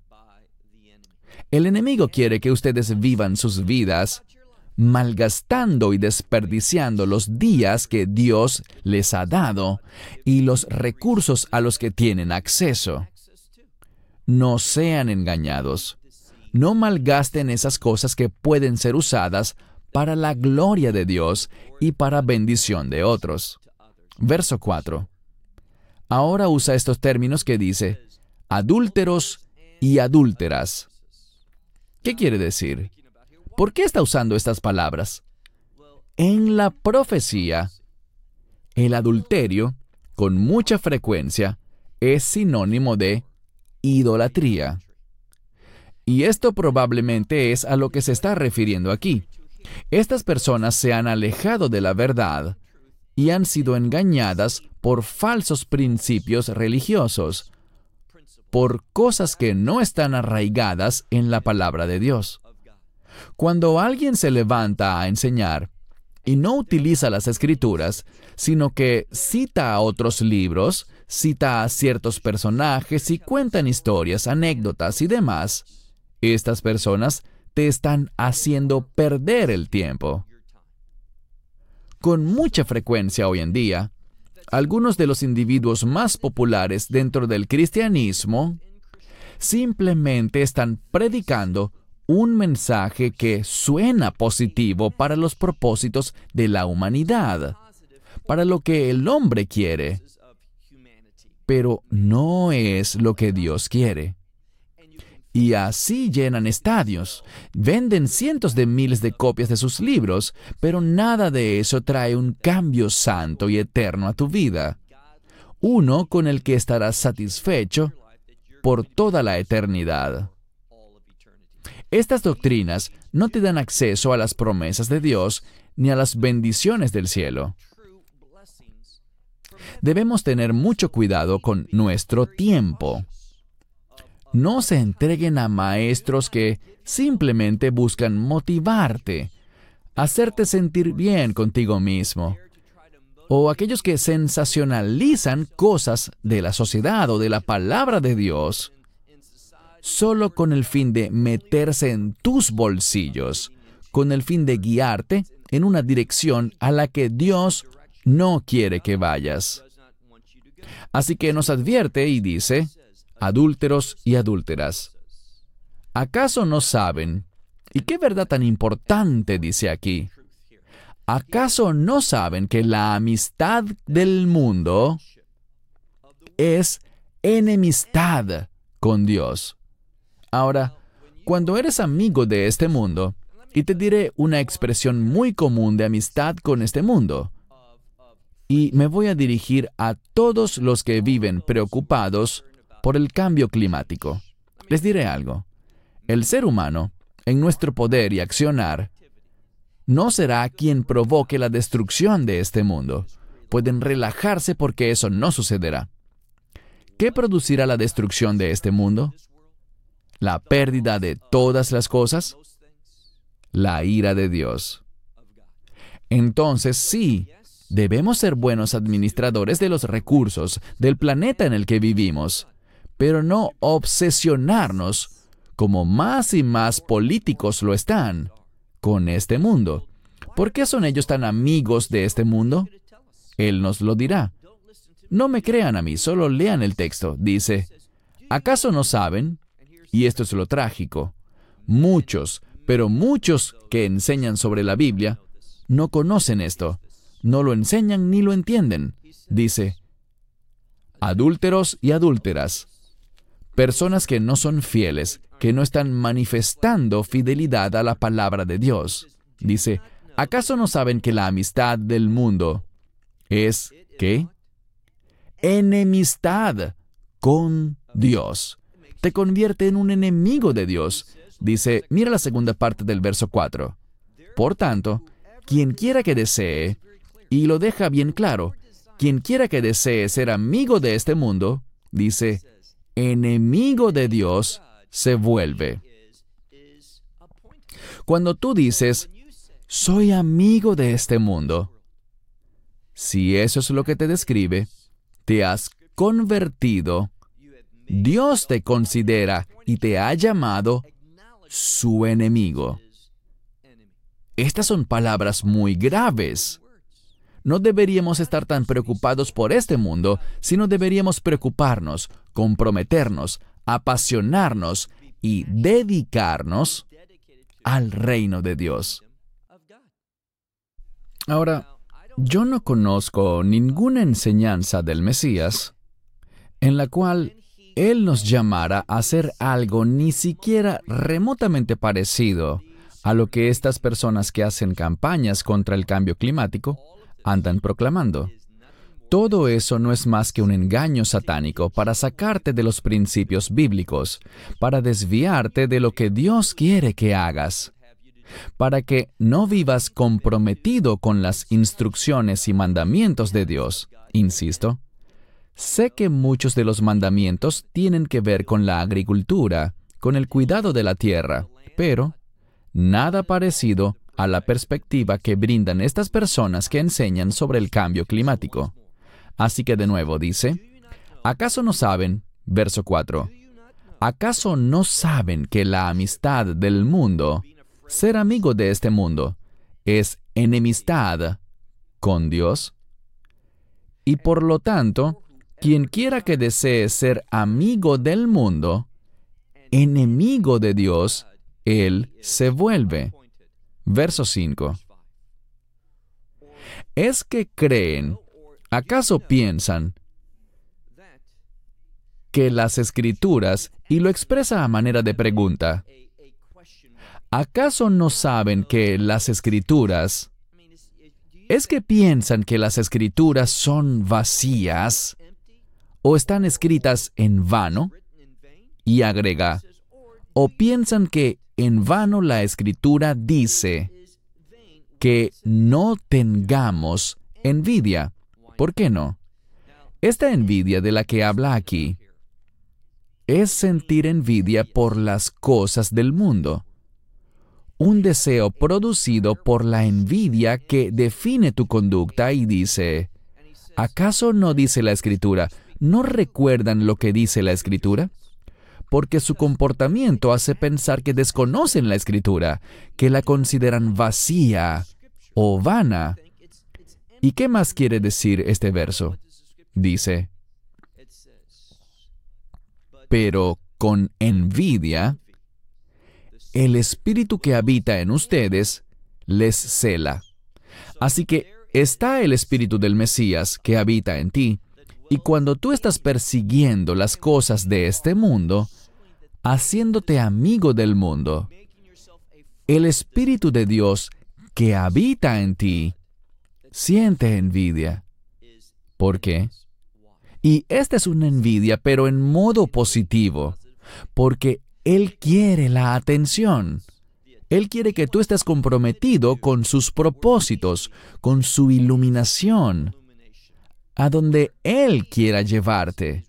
El 1.50 1.66
enemigo 1.66 2.08
quiere 2.10 2.40
que 2.40 2.52
ustedes 2.52 3.00
vivan 3.00 3.36
sus 3.38 3.66
vidas 3.66 4.24
malgastando 4.78 5.94
y 5.94 5.98
desperdiciando 5.98 7.06
los 7.06 7.38
días 7.38 7.88
que 7.88 8.06
Dios 8.06 8.64
les 8.84 9.14
ha 9.14 9.26
dado 9.26 9.82
y 10.26 10.42
los 10.42 10.66
recursos 10.70 11.48
a 11.52 11.62
los 11.62 11.78
que 11.78 11.92
tienen 11.92 12.32
acceso. 12.32 13.08
No 14.26 14.60
sean 14.60 15.10
engañados. 15.10 16.00
No 16.52 16.74
malgasten 16.74 17.50
esas 17.50 17.80
cosas 17.80 18.16
que 18.16 18.30
pueden 18.30 18.78
ser 18.78 18.96
usadas 18.96 19.56
para 19.92 20.16
la 20.16 20.34
gloria 20.34 20.92
de 20.92 21.06
Dios 21.06 21.50
y 21.80 21.92
para 21.92 22.22
bendición 22.22 22.90
de 22.90 23.04
otros. 23.04 23.60
Verso 24.18 24.58
4. 24.58 25.11
Ahora 26.12 26.50
usa 26.50 26.76
estos 26.76 27.00
términos 27.00 27.46
que 27.46 27.58
dice, 27.58 28.02
adúlteros 28.50 29.48
y 29.80 30.00
adúlteras. 30.00 30.90
¿Qué 32.04 32.18
quiere 32.18 32.38
decir? 32.38 32.92
¿Por 33.56 33.72
qué 33.72 33.84
está 33.84 34.02
usando 34.02 34.36
estas 34.36 34.60
palabras? 34.60 35.24
En 36.18 36.58
la 36.58 36.72
profecía, 36.72 37.72
el 38.76 38.94
adulterio, 38.94 39.74
con 40.16 40.36
mucha 40.36 40.78
frecuencia, 40.80 41.60
es 42.02 42.26
sinónimo 42.26 42.98
de 42.98 43.24
idolatría. 43.82 44.82
Y 46.04 46.24
esto 46.24 46.52
probablemente 46.52 47.54
es 47.54 47.64
a 47.64 47.78
lo 47.78 47.90
que 47.90 48.02
se 48.02 48.12
está 48.12 48.36
refiriendo 48.36 48.92
aquí. 48.92 49.24
Estas 49.92 50.24
personas 50.24 50.76
se 50.76 50.92
han 50.92 51.08
alejado 51.08 51.70
de 51.70 51.80
la 51.80 51.94
verdad 51.94 52.58
y 53.16 53.30
han 53.30 53.46
sido 53.46 53.78
engañadas 53.78 54.62
por 54.82 55.04
falsos 55.04 55.64
principios 55.66 56.50
religiosos, 56.50 57.52
por 58.50 58.84
cosas 58.92 59.36
que 59.36 59.56
no 59.56 59.80
están 59.80 60.14
arraigadas 60.16 61.06
en 61.10 61.32
la 61.32 61.42
palabra 61.42 61.88
de 61.88 62.00
Dios. 62.00 62.42
Cuando 63.36 63.80
alguien 63.80 64.16
se 64.18 64.32
levanta 64.32 65.00
a 65.00 65.08
enseñar 65.08 65.70
y 66.26 66.36
no 66.36 66.56
utiliza 66.56 67.10
las 67.10 67.28
escrituras, 67.28 68.06
sino 68.36 68.72
que 68.72 69.08
cita 69.12 69.74
a 69.74 69.80
otros 69.80 70.22
libros, 70.22 70.88
cita 71.08 71.64
a 71.64 71.70
ciertos 71.70 72.20
personajes 72.20 73.10
y 73.12 73.20
cuentan 73.20 73.68
historias, 73.68 74.28
anécdotas 74.28 75.02
y 75.02 75.08
demás, 75.08 75.66
estas 76.22 76.62
personas 76.62 77.24
te 77.54 77.68
están 77.68 78.12
haciendo 78.18 78.88
perder 78.88 79.52
el 79.52 79.70
tiempo. 79.70 80.26
Con 82.00 82.26
mucha 82.26 82.66
frecuencia 82.66 83.28
hoy 83.28 83.40
en 83.40 83.54
día, 83.54 83.92
algunos 84.52 84.98
de 84.98 85.08
los 85.08 85.24
individuos 85.24 85.86
más 85.86 86.18
populares 86.18 86.88
dentro 86.90 87.26
del 87.26 87.48
cristianismo 87.48 88.58
simplemente 89.40 90.42
están 90.42 90.80
predicando 90.92 91.72
un 92.06 92.36
mensaje 92.36 93.12
que 93.12 93.46
suena 93.46 94.12
positivo 94.12 94.92
para 94.92 95.16
los 95.16 95.36
propósitos 95.36 96.14
de 96.34 96.50
la 96.50 96.66
humanidad, 96.66 97.56
para 98.28 98.44
lo 98.44 98.60
que 98.60 98.90
el 98.90 99.08
hombre 99.08 99.48
quiere, 99.48 100.02
pero 101.46 101.84
no 101.90 102.52
es 102.52 102.96
lo 102.96 103.16
que 103.16 103.32
Dios 103.32 103.70
quiere. 103.70 104.16
Y 105.34 105.54
así 105.54 106.12
llenan 106.12 106.46
estadios, 106.46 107.24
venden 107.54 108.08
cientos 108.10 108.54
de 108.54 108.66
miles 108.66 109.02
de 109.02 109.14
copias 109.14 109.48
de 109.48 109.56
sus 109.56 109.80
libros, 109.80 110.34
pero 110.60 110.82
nada 110.82 111.32
de 111.32 111.60
eso 111.60 111.82
trae 111.82 112.16
un 112.16 112.34
cambio 112.34 112.90
santo 112.90 113.50
y 113.50 113.58
eterno 113.58 114.08
a 114.08 114.14
tu 114.14 114.28
vida. 114.28 114.78
Uno 115.62 116.08
con 116.08 116.28
el 116.28 116.44
que 116.44 116.56
estarás 116.56 116.98
satisfecho 116.98 117.94
por 118.62 118.86
toda 118.86 119.24
la 119.24 119.38
eternidad. 119.38 120.32
Estas 121.92 122.24
doctrinas 122.24 122.92
no 123.12 123.30
te 123.30 123.42
dan 123.42 123.58
acceso 123.58 124.14
a 124.14 124.18
las 124.18 124.34
promesas 124.34 124.90
de 124.90 125.00
Dios 125.00 125.44
ni 125.76 125.92
a 125.92 125.96
las 125.96 126.18
bendiciones 126.20 126.92
del 126.92 127.08
cielo. 127.08 127.56
Debemos 129.82 130.24
tener 130.24 130.54
mucho 130.54 130.90
cuidado 130.90 131.40
con 131.40 131.68
nuestro 131.72 132.26
tiempo. 132.26 133.06
No 134.34 134.62
se 134.62 134.78
entreguen 134.78 135.38
a 135.38 135.48
maestros 135.48 136.30
que 136.30 136.60
simplemente 136.84 137.70
buscan 137.70 138.18
motivarte, 138.18 139.32
hacerte 139.96 140.46
sentir 140.46 140.94
bien 140.94 141.34
contigo 141.34 141.80
mismo, 141.80 142.38
o 143.28 143.50
aquellos 143.50 143.82
que 143.84 143.98
sensacionalizan 143.98 145.48
cosas 145.56 146.12
de 146.24 146.42
la 146.42 146.54
sociedad 146.54 147.10
o 147.10 147.20
de 147.20 147.30
la 147.30 147.40
palabra 147.40 148.00
de 148.00 148.16
Dios 148.16 148.74
solo 149.82 150.34
con 150.34 150.54
el 150.54 150.64
fin 150.64 150.94
de 150.94 151.10
meterse 151.10 151.92
en 151.92 152.14
tus 152.14 152.52
bolsillos, 152.52 153.52
con 153.92 154.12
el 154.12 154.24
fin 154.24 154.46
de 154.46 154.58
guiarte 154.58 155.26
en 155.50 155.64
una 155.64 155.82
dirección 155.82 156.54
a 156.60 156.72
la 156.72 156.88
que 156.88 157.10
Dios 157.10 157.66
no 158.06 158.44
quiere 158.46 158.80
que 158.80 158.96
vayas. 158.96 159.64
Así 160.92 161.16
que 161.16 161.34
nos 161.34 161.50
advierte 161.50 162.08
y 162.08 162.20
dice, 162.20 162.68
adúlteros 163.22 163.96
y 164.04 164.16
adúlteras. 164.16 164.92
¿Acaso 165.94 166.46
no 166.46 166.60
saben? 166.60 167.26
¿Y 167.74 167.82
qué 167.82 167.98
verdad 167.98 168.28
tan 168.28 168.44
importante 168.44 169.40
dice 169.40 169.70
aquí? 169.70 170.10
¿acaso 171.06 171.74
no 171.74 172.02
saben 172.02 172.48
que 172.48 172.64
la 172.64 172.96
amistad 172.96 173.66
del 173.86 174.28
mundo 174.28 174.98
es 176.38 176.80
enemistad 177.22 178.48
con 178.80 179.06
Dios? 179.06 179.58
Ahora, 180.32 180.78
cuando 181.26 181.58
eres 181.58 181.80
amigo 181.80 182.26
de 182.26 182.48
este 182.48 182.68
mundo, 182.68 183.16
y 183.54 183.64
te 183.64 183.76
diré 183.76 184.14
una 184.16 184.40
expresión 184.40 185.04
muy 185.04 185.34
común 185.34 185.76
de 185.76 185.84
amistad 185.84 186.38
con 186.38 186.62
este 186.62 186.82
mundo, 186.82 187.32
y 188.48 188.72
me 188.74 188.88
voy 188.88 189.08
a 189.08 189.16
dirigir 189.16 189.70
a 189.78 189.96
todos 190.14 190.58
los 190.58 190.84
que 190.84 191.02
viven 191.02 191.42
preocupados 191.42 192.46
por 192.82 192.98
el 192.98 193.12
cambio 193.12 193.50
climático. 193.50 194.22
Les 194.68 194.82
diré 194.82 195.06
algo. 195.06 195.46
El 196.08 196.26
ser 196.26 196.46
humano, 196.46 196.92
en 197.26 197.40
nuestro 197.40 197.74
poder 197.74 198.14
y 198.14 198.20
accionar, 198.20 198.92
no 199.86 200.12
será 200.12 200.48
quien 200.50 200.84
provoque 200.84 201.38
la 201.38 201.50
destrucción 201.50 202.26
de 202.26 202.40
este 202.40 202.64
mundo. 202.64 203.06
Pueden 203.50 203.82
relajarse 203.82 204.56
porque 204.56 204.92
eso 204.92 205.10
no 205.10 205.32
sucederá. 205.32 205.90
¿Qué 206.98 207.12
producirá 207.12 207.66
la 207.66 207.78
destrucción 207.78 208.38
de 208.38 208.52
este 208.52 208.72
mundo? 208.72 209.14
¿La 210.20 210.40
pérdida 210.40 211.00
de 211.00 211.16
todas 211.16 211.72
las 211.72 211.90
cosas? 211.90 212.38
La 213.52 213.84
ira 213.84 214.14
de 214.14 214.30
Dios. 214.30 214.84
Entonces 216.10 216.78
sí, 216.78 217.28
debemos 217.70 218.18
ser 218.18 218.36
buenos 218.36 218.76
administradores 218.76 219.60
de 219.60 219.70
los 219.70 219.86
recursos 219.86 220.60
del 220.78 220.98
planeta 220.98 221.46
en 221.46 221.54
el 221.54 221.66
que 221.66 221.80
vivimos, 221.80 222.48
pero 223.02 223.24
no 223.24 223.54
obsesionarnos, 223.62 225.10
como 225.56 225.86
más 225.86 226.36
y 226.36 226.44
más 226.44 226.82
políticos 226.82 227.64
lo 227.64 227.74
están, 227.74 228.30
con 228.80 229.10
este 229.10 229.40
mundo. 229.40 229.88
¿Por 230.36 230.52
qué 230.52 230.68
son 230.68 230.86
ellos 230.86 231.08
tan 231.08 231.24
amigos 231.24 231.90
de 231.90 232.06
este 232.06 232.26
mundo? 232.26 232.68
Él 233.38 233.64
nos 233.64 233.82
lo 233.82 233.96
dirá. 233.96 234.34
No 235.10 235.30
me 235.30 235.42
crean 235.42 235.78
a 235.78 235.82
mí, 235.82 235.98
solo 235.98 236.30
lean 236.30 236.62
el 236.62 236.76
texto. 236.76 237.16
Dice, 237.18 237.70
¿acaso 238.30 238.72
no 238.72 238.84
saben? 238.84 239.40
Y 239.92 240.06
esto 240.06 240.22
es 240.22 240.32
lo 240.34 240.46
trágico. 240.46 241.16
Muchos, 241.66 242.44
pero 242.68 242.88
muchos 242.88 243.56
que 243.72 243.86
enseñan 243.86 244.38
sobre 244.38 244.64
la 244.64 244.76
Biblia, 244.76 245.20
no 245.68 245.88
conocen 245.88 246.40
esto. 246.40 246.80
No 247.24 247.42
lo 247.42 247.54
enseñan 247.54 248.12
ni 248.12 248.22
lo 248.22 248.32
entienden. 248.32 248.94
Dice, 249.28 249.78
adúlteros 251.00 251.80
y 251.82 251.94
adúlteras. 251.94 252.68
Personas 253.62 254.08
que 254.08 254.20
no 254.20 254.38
son 254.38 254.64
fieles, 254.64 255.22
que 255.38 255.54
no 255.54 255.62
están 255.62 255.94
manifestando 255.94 257.04
fidelidad 257.04 257.76
a 257.76 257.84
la 257.84 257.94
palabra 257.94 258.44
de 258.44 258.58
Dios. 258.58 259.08
Dice, 259.40 259.82
¿acaso 260.18 260.58
no 260.58 260.66
saben 260.66 261.00
que 261.00 261.14
la 261.14 261.28
amistad 261.28 261.78
del 261.78 262.10
mundo 262.10 262.66
es, 263.30 263.72
¿qué? 264.00 264.28
enemistad 265.44 266.74
con 267.20 267.78
Dios. 267.94 268.58
Te 269.00 269.12
convierte 269.12 269.68
en 269.68 269.76
un 269.76 269.92
enemigo 269.92 270.54
de 270.54 270.66
Dios. 270.66 271.16
Dice, 271.40 271.86
mira 271.90 272.10
la 272.10 272.18
segunda 272.18 272.56
parte 272.56 272.84
del 272.84 273.00
verso 273.00 273.28
4. 273.28 273.78
Por 274.36 274.56
tanto, 274.56 275.04
quien 275.46 275.76
quiera 275.76 276.02
que 276.02 276.16
desee, 276.16 276.80
y 277.30 277.46
lo 277.46 277.60
deja 277.60 277.90
bien 277.90 278.12
claro, 278.12 278.56
quien 278.98 279.20
quiera 279.20 279.48
que 279.48 279.62
desee 279.62 280.10
ser 280.10 280.32
amigo 280.32 280.80
de 280.80 280.96
este 280.96 281.14
mundo, 281.14 281.62
dice, 281.92 282.42
enemigo 282.96 283.92
de 283.92 284.08
Dios 284.08 284.62
se 284.90 285.16
vuelve. 285.16 285.82
Cuando 288.06 288.36
tú 288.36 288.54
dices, 288.54 289.10
soy 289.68 290.12
amigo 290.12 290.76
de 290.76 290.94
este 290.94 291.20
mundo, 291.20 291.82
si 292.94 293.38
eso 293.38 293.62
es 293.62 293.70
lo 293.70 293.84
que 293.84 293.96
te 293.96 294.08
describe, 294.08 294.68
te 295.26 295.46
has 295.46 295.70
convertido, 295.96 297.12
Dios 297.88 298.48
te 298.48 298.64
considera 298.64 299.48
y 299.66 299.78
te 299.78 299.98
ha 299.98 300.14
llamado 300.14 300.84
su 301.48 302.06
enemigo. 302.06 302.80
Estas 304.36 304.68
son 304.68 304.86
palabras 304.86 305.44
muy 305.44 305.76
graves. 305.76 306.62
No 307.44 307.60
deberíamos 307.60 308.20
estar 308.20 308.46
tan 308.46 308.66
preocupados 308.66 309.32
por 309.32 309.52
este 309.52 309.78
mundo, 309.78 310.20
sino 310.40 310.68
deberíamos 310.68 311.20
preocuparnos, 311.20 312.10
comprometernos, 312.34 313.40
apasionarnos 313.66 314.90
y 315.22 315.46
dedicarnos 315.48 316.88
al 317.64 317.92
reino 317.92 318.42
de 318.42 318.56
Dios. 318.56 319.04
Ahora, 321.28 321.68
yo 322.18 322.46
no 322.46 322.64
conozco 322.64 323.44
ninguna 323.44 324.02
enseñanza 324.02 324.82
del 324.82 325.02
Mesías 325.02 325.76
en 326.60 326.78
la 326.78 326.88
cual 326.88 327.36
Él 327.76 328.06
nos 328.06 328.24
llamara 328.24 328.86
a 328.88 328.98
hacer 328.98 329.32
algo 329.40 329.86
ni 329.86 330.12
siquiera 330.12 330.82
remotamente 330.88 331.78
parecido 331.78 332.62
a 333.04 333.14
lo 333.14 333.28
que 333.28 333.50
estas 333.50 333.80
personas 333.80 334.32
que 334.32 334.44
hacen 334.44 334.76
campañas 334.76 335.44
contra 335.44 335.76
el 335.76 335.86
cambio 335.86 336.16
climático 336.16 336.78
andan 337.24 337.60
proclamando. 337.60 338.30
Todo 339.12 339.50
eso 339.50 339.78
no 339.78 339.92
es 339.92 340.08
más 340.08 340.32
que 340.32 340.42
un 340.42 340.52
engaño 340.52 341.04
satánico 341.04 341.70
para 341.70 341.94
sacarte 341.96 342.54
de 342.54 342.64
los 342.64 342.80
principios 342.80 343.54
bíblicos, 343.54 344.22
para 344.58 344.82
desviarte 344.82 345.68
de 345.68 345.82
lo 345.82 345.92
que 345.92 346.10
Dios 346.10 346.54
quiere 346.54 346.94
que 346.94 347.14
hagas 347.14 347.74
para 348.56 348.82
que 348.82 349.10
no 349.20 349.46
vivas 349.46 349.90
comprometido 349.90 350.96
con 350.96 351.22
las 351.22 351.52
instrucciones 351.52 352.48
y 352.48 352.54
mandamientos 352.54 353.34
de 353.34 353.46
Dios. 353.46 353.90
Insisto, 354.14 354.80
sé 355.54 355.92
que 355.92 356.08
muchos 356.08 356.56
de 356.56 356.64
los 356.64 356.82
mandamientos 356.82 357.66
tienen 357.74 358.06
que 358.06 358.22
ver 358.22 358.46
con 358.46 358.66
la 358.66 358.80
agricultura, 358.80 359.74
con 360.00 360.16
el 360.16 360.30
cuidado 360.30 360.72
de 360.72 360.84
la 360.84 360.96
tierra, 360.96 361.50
pero 361.76 362.16
nada 362.72 363.24
parecido 363.24 363.98
a 364.16 364.28
la 364.28 364.40
perspectiva 364.40 365.18
que 365.18 365.36
brindan 365.36 365.82
estas 365.82 366.08
personas 366.08 366.70
que 366.70 366.80
enseñan 366.80 367.34
sobre 367.34 367.60
el 367.60 367.70
cambio 367.70 368.06
climático. 368.06 368.74
Así 369.42 369.64
que 369.64 369.76
de 369.76 369.88
nuevo 369.88 370.20
dice, 370.20 370.84
¿acaso 371.24 371.64
no 371.64 371.74
saben, 371.74 372.22
verso 372.46 372.84
4, 372.84 373.28
¿acaso 374.00 374.56
no 374.56 374.84
saben 374.84 375.48
que 375.48 375.66
la 375.66 375.90
amistad 375.90 376.46
del 376.46 376.86
mundo 376.86 377.42
ser 377.88 378.18
amigo 378.18 378.54
de 378.54 378.70
este 378.70 378.92
mundo 378.92 379.38
es 379.84 380.20
enemistad 380.36 381.40
con 382.00 382.30
Dios. 382.30 382.76
Y 384.06 384.18
por 384.18 384.44
lo 384.44 384.60
tanto, 384.60 385.24
quien 385.60 385.86
quiera 385.86 386.22
que 386.22 386.38
desee 386.38 386.88
ser 386.90 387.26
amigo 387.32 387.98
del 387.98 388.28
mundo, 388.28 388.90
enemigo 389.72 390.60
de 390.60 390.76
Dios, 390.76 391.26
él 391.66 392.14
se 392.22 392.52
vuelve. 392.52 393.12
Verso 393.86 394.24
5. 394.24 394.76
¿Es 396.94 397.24
que 397.24 397.48
creen, 397.48 398.20
acaso 398.72 399.20
piensan, 399.20 399.94
que 402.32 402.50
las 402.50 402.78
escrituras, 402.78 403.72
y 403.90 404.00
lo 404.00 404.10
expresa 404.10 404.64
a 404.64 404.68
manera 404.68 405.04
de 405.04 405.14
pregunta, 405.14 405.86
¿Acaso 407.34 407.90
no 407.90 408.10
saben 408.10 408.66
que 408.66 408.98
las 408.98 409.30
escrituras... 409.30 410.32
¿Es 411.48 411.66
que 411.66 411.82
piensan 411.82 412.44
que 412.44 412.58
las 412.58 412.78
escrituras 412.78 413.50
son 413.50 414.06
vacías 414.06 415.18
o 416.02 416.16
están 416.16 416.46
escritas 416.46 417.12
en 417.16 417.48
vano? 417.48 417.92
Y 418.84 419.02
agrega, 419.02 419.62
¿o 420.34 420.50
piensan 420.50 421.08
que 421.08 421.40
en 421.58 421.84
vano 421.84 422.22
la 422.22 422.44
escritura 422.44 423.16
dice 423.16 423.92
que 425.00 425.32
no 425.44 425.96
tengamos 426.08 427.18
envidia? 427.44 428.14
¿Por 428.62 428.76
qué 428.76 428.92
no? 428.92 429.18
Esta 430.02 430.32
envidia 430.32 430.82
de 430.82 430.92
la 430.92 431.04
que 431.04 431.24
habla 431.24 431.56
aquí 431.56 431.98
es 433.26 433.50
sentir 433.50 434.06
envidia 434.06 434.64
por 434.66 434.98
las 434.98 435.32
cosas 435.32 435.96
del 435.96 436.14
mundo 436.14 436.64
un 437.80 438.04
deseo 438.04 438.52
producido 438.52 439.34
por 439.34 439.66
la 439.66 439.86
envidia 439.86 440.60
que 440.60 440.92
define 440.92 441.52
tu 441.52 441.66
conducta 441.66 442.34
y 442.34 442.46
dice, 442.46 443.10
¿acaso 443.76 444.32
no 444.32 444.54
dice 444.54 444.84
la 444.84 444.92
escritura? 444.92 445.50
¿No 445.80 446.04
recuerdan 446.04 446.86
lo 446.86 446.98
que 446.98 447.14
dice 447.14 447.42
la 447.42 447.54
escritura? 447.54 448.12
Porque 448.92 449.22
su 449.22 449.34
comportamiento 449.34 450.34
hace 450.34 450.54
pensar 450.54 451.02
que 451.02 451.16
desconocen 451.16 451.90
la 451.90 451.96
escritura, 451.96 452.62
que 452.96 453.10
la 453.10 453.24
consideran 453.24 453.96
vacía 453.96 454.86
o 455.34 455.60
vana. 455.60 456.16
¿Y 457.22 457.34
qué 457.34 457.48
más 457.48 457.76
quiere 457.76 458.00
decir 458.00 458.42
este 458.42 458.72
verso? 458.72 459.18
Dice, 459.76 460.30
pero 463.08 463.60
con 463.78 464.12
envidia 464.20 465.18
el 466.54 466.76
Espíritu 466.76 467.40
que 467.40 467.54
habita 467.56 468.00
en 468.00 468.10
ustedes 468.10 468.84
les 469.26 469.56
cela. 469.56 470.24
Así 471.00 471.26
que 471.26 471.54
está 471.74 472.22
el 472.22 472.34
Espíritu 472.34 472.80
del 472.80 472.96
Mesías 472.96 473.60
que 473.60 473.78
habita 473.78 474.18
en 474.18 474.32
ti, 474.32 474.60
y 475.10 475.18
cuando 475.18 475.56
tú 475.56 475.74
estás 475.74 476.00
persiguiendo 476.00 476.96
las 476.96 477.18
cosas 477.18 477.70
de 477.70 477.88
este 477.88 478.16
mundo, 478.16 478.68
haciéndote 479.44 480.20
amigo 480.20 480.74
del 480.74 480.96
mundo, 480.96 481.50
el 482.66 482.86
Espíritu 482.86 483.52
de 483.52 483.66
Dios 483.66 484.10
que 484.54 484.76
habita 484.76 485.42
en 485.42 485.56
ti 485.56 485.96
siente 486.72 487.38
envidia. 487.38 488.04
¿Por 488.98 489.20
qué? 489.20 489.50
Y 490.42 490.66
esta 490.70 490.96
es 490.96 491.06
una 491.06 491.28
envidia, 491.28 491.78
pero 491.78 492.08
en 492.08 492.20
modo 492.20 492.68
positivo, 492.68 493.58
porque 494.14 494.62
Él 494.84 495.18
quiere 495.20 495.70
la 495.70 495.96
atención. 495.96 496.82
Él 497.50 497.70
quiere 497.70 497.94
que 497.94 498.08
tú 498.08 498.22
estés 498.22 498.44
comprometido 498.44 499.36
con 499.36 499.66
sus 499.66 499.92
propósitos, 499.92 500.90
con 501.20 501.44
su 501.44 501.70
iluminación, 501.70 502.96
a 503.96 504.10
donde 504.10 504.52
Él 504.64 505.08
quiera 505.10 505.42
llevarte. 505.42 506.26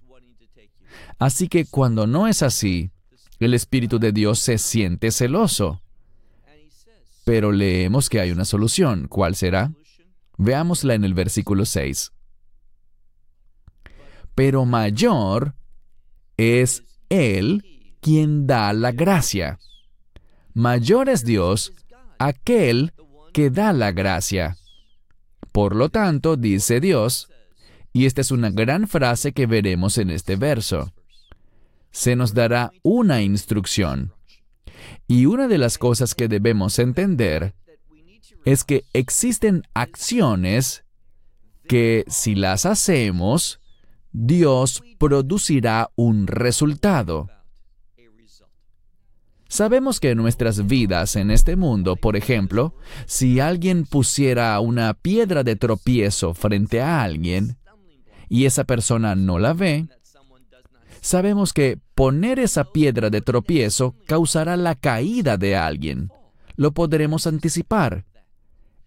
Así 1.19 1.49
que 1.49 1.65
cuando 1.65 2.07
no 2.07 2.27
es 2.27 2.43
así, 2.43 2.91
el 3.39 3.55
Espíritu 3.55 3.99
de 3.99 4.13
Dios 4.13 4.41
se 4.41 4.59
siente 4.59 5.11
celoso. 5.11 5.81
Pero 7.25 7.53
leemos 7.53 8.09
que 8.09 8.21
hay 8.21 8.33
una 8.33 8.45
solución. 8.45 9.07
¿Cuál 9.09 9.37
será? 9.37 9.73
Veámosla 10.43 10.95
en 10.95 11.05
el 11.05 11.15
versículo 11.15 11.65
6. 11.65 12.11
Pero 14.35 14.65
mayor 14.65 15.55
es 16.37 16.83
Él 17.09 17.63
quien 18.01 18.49
da 18.49 18.73
la 18.73 18.91
gracia. 18.91 19.61
Mayor 20.53 21.09
es 21.09 21.25
Dios, 21.25 21.73
aquel 22.19 22.93
que 23.33 23.51
da 23.51 23.73
la 23.73 23.93
gracia. 23.93 24.57
Por 25.53 25.77
lo 25.77 25.91
tanto, 25.91 26.37
dice 26.37 26.81
Dios, 26.81 27.29
y 27.93 28.07
esta 28.07 28.21
es 28.21 28.33
una 28.33 28.51
gran 28.51 28.89
frase 28.89 29.33
que 29.33 29.47
veremos 29.47 29.97
en 29.97 30.11
este 30.11 30.35
verso, 30.35 30.93
se 31.93 32.17
nos 32.17 32.35
dará 32.35 32.73
una 32.83 33.23
instrucción. 33.23 34.13
Y 35.07 35.27
una 35.27 35.47
de 35.47 35.59
las 35.59 35.79
cosas 35.79 36.17
que 36.17 36.27
debemos 36.27 36.81
entender 36.81 37.55
es 38.45 38.65
que 38.65 38.85
existen 38.93 39.63
acciones 39.75 40.85
que 41.69 42.05
si 42.09 42.35
las 42.35 42.67
hacemos, 42.67 43.61
Dios 44.13 44.83
producirá 44.99 45.91
un 45.97 46.27
resultado. 46.27 47.29
Sabemos 49.49 50.01
que 50.01 50.11
en 50.11 50.19
nuestras 50.19 50.67
vidas 50.67 51.15
en 51.15 51.31
este 51.31 51.57
mundo, 51.57 51.97
por 51.97 52.17
ejemplo, 52.17 52.75
si 53.05 53.39
alguien 53.39 53.85
pusiera 53.85 54.59
una 54.61 54.95
piedra 54.95 55.45
de 55.45 55.57
tropiezo 55.57 56.33
frente 56.33 56.81
a 56.81 57.03
alguien 57.03 57.59
y 58.31 58.47
esa 58.47 58.65
persona 58.65 59.15
no 59.15 59.39
la 59.39 59.53
ve, 59.53 59.89
sabemos 61.03 61.53
que 61.53 61.79
poner 61.95 62.39
esa 62.39 62.65
piedra 62.65 63.11
de 63.11 63.21
tropiezo 63.21 63.95
causará 64.07 64.57
la 64.57 64.75
caída 64.75 65.37
de 65.37 65.55
alguien. 65.55 66.11
Lo 66.57 66.73
podremos 66.73 67.27
anticipar. 67.27 68.07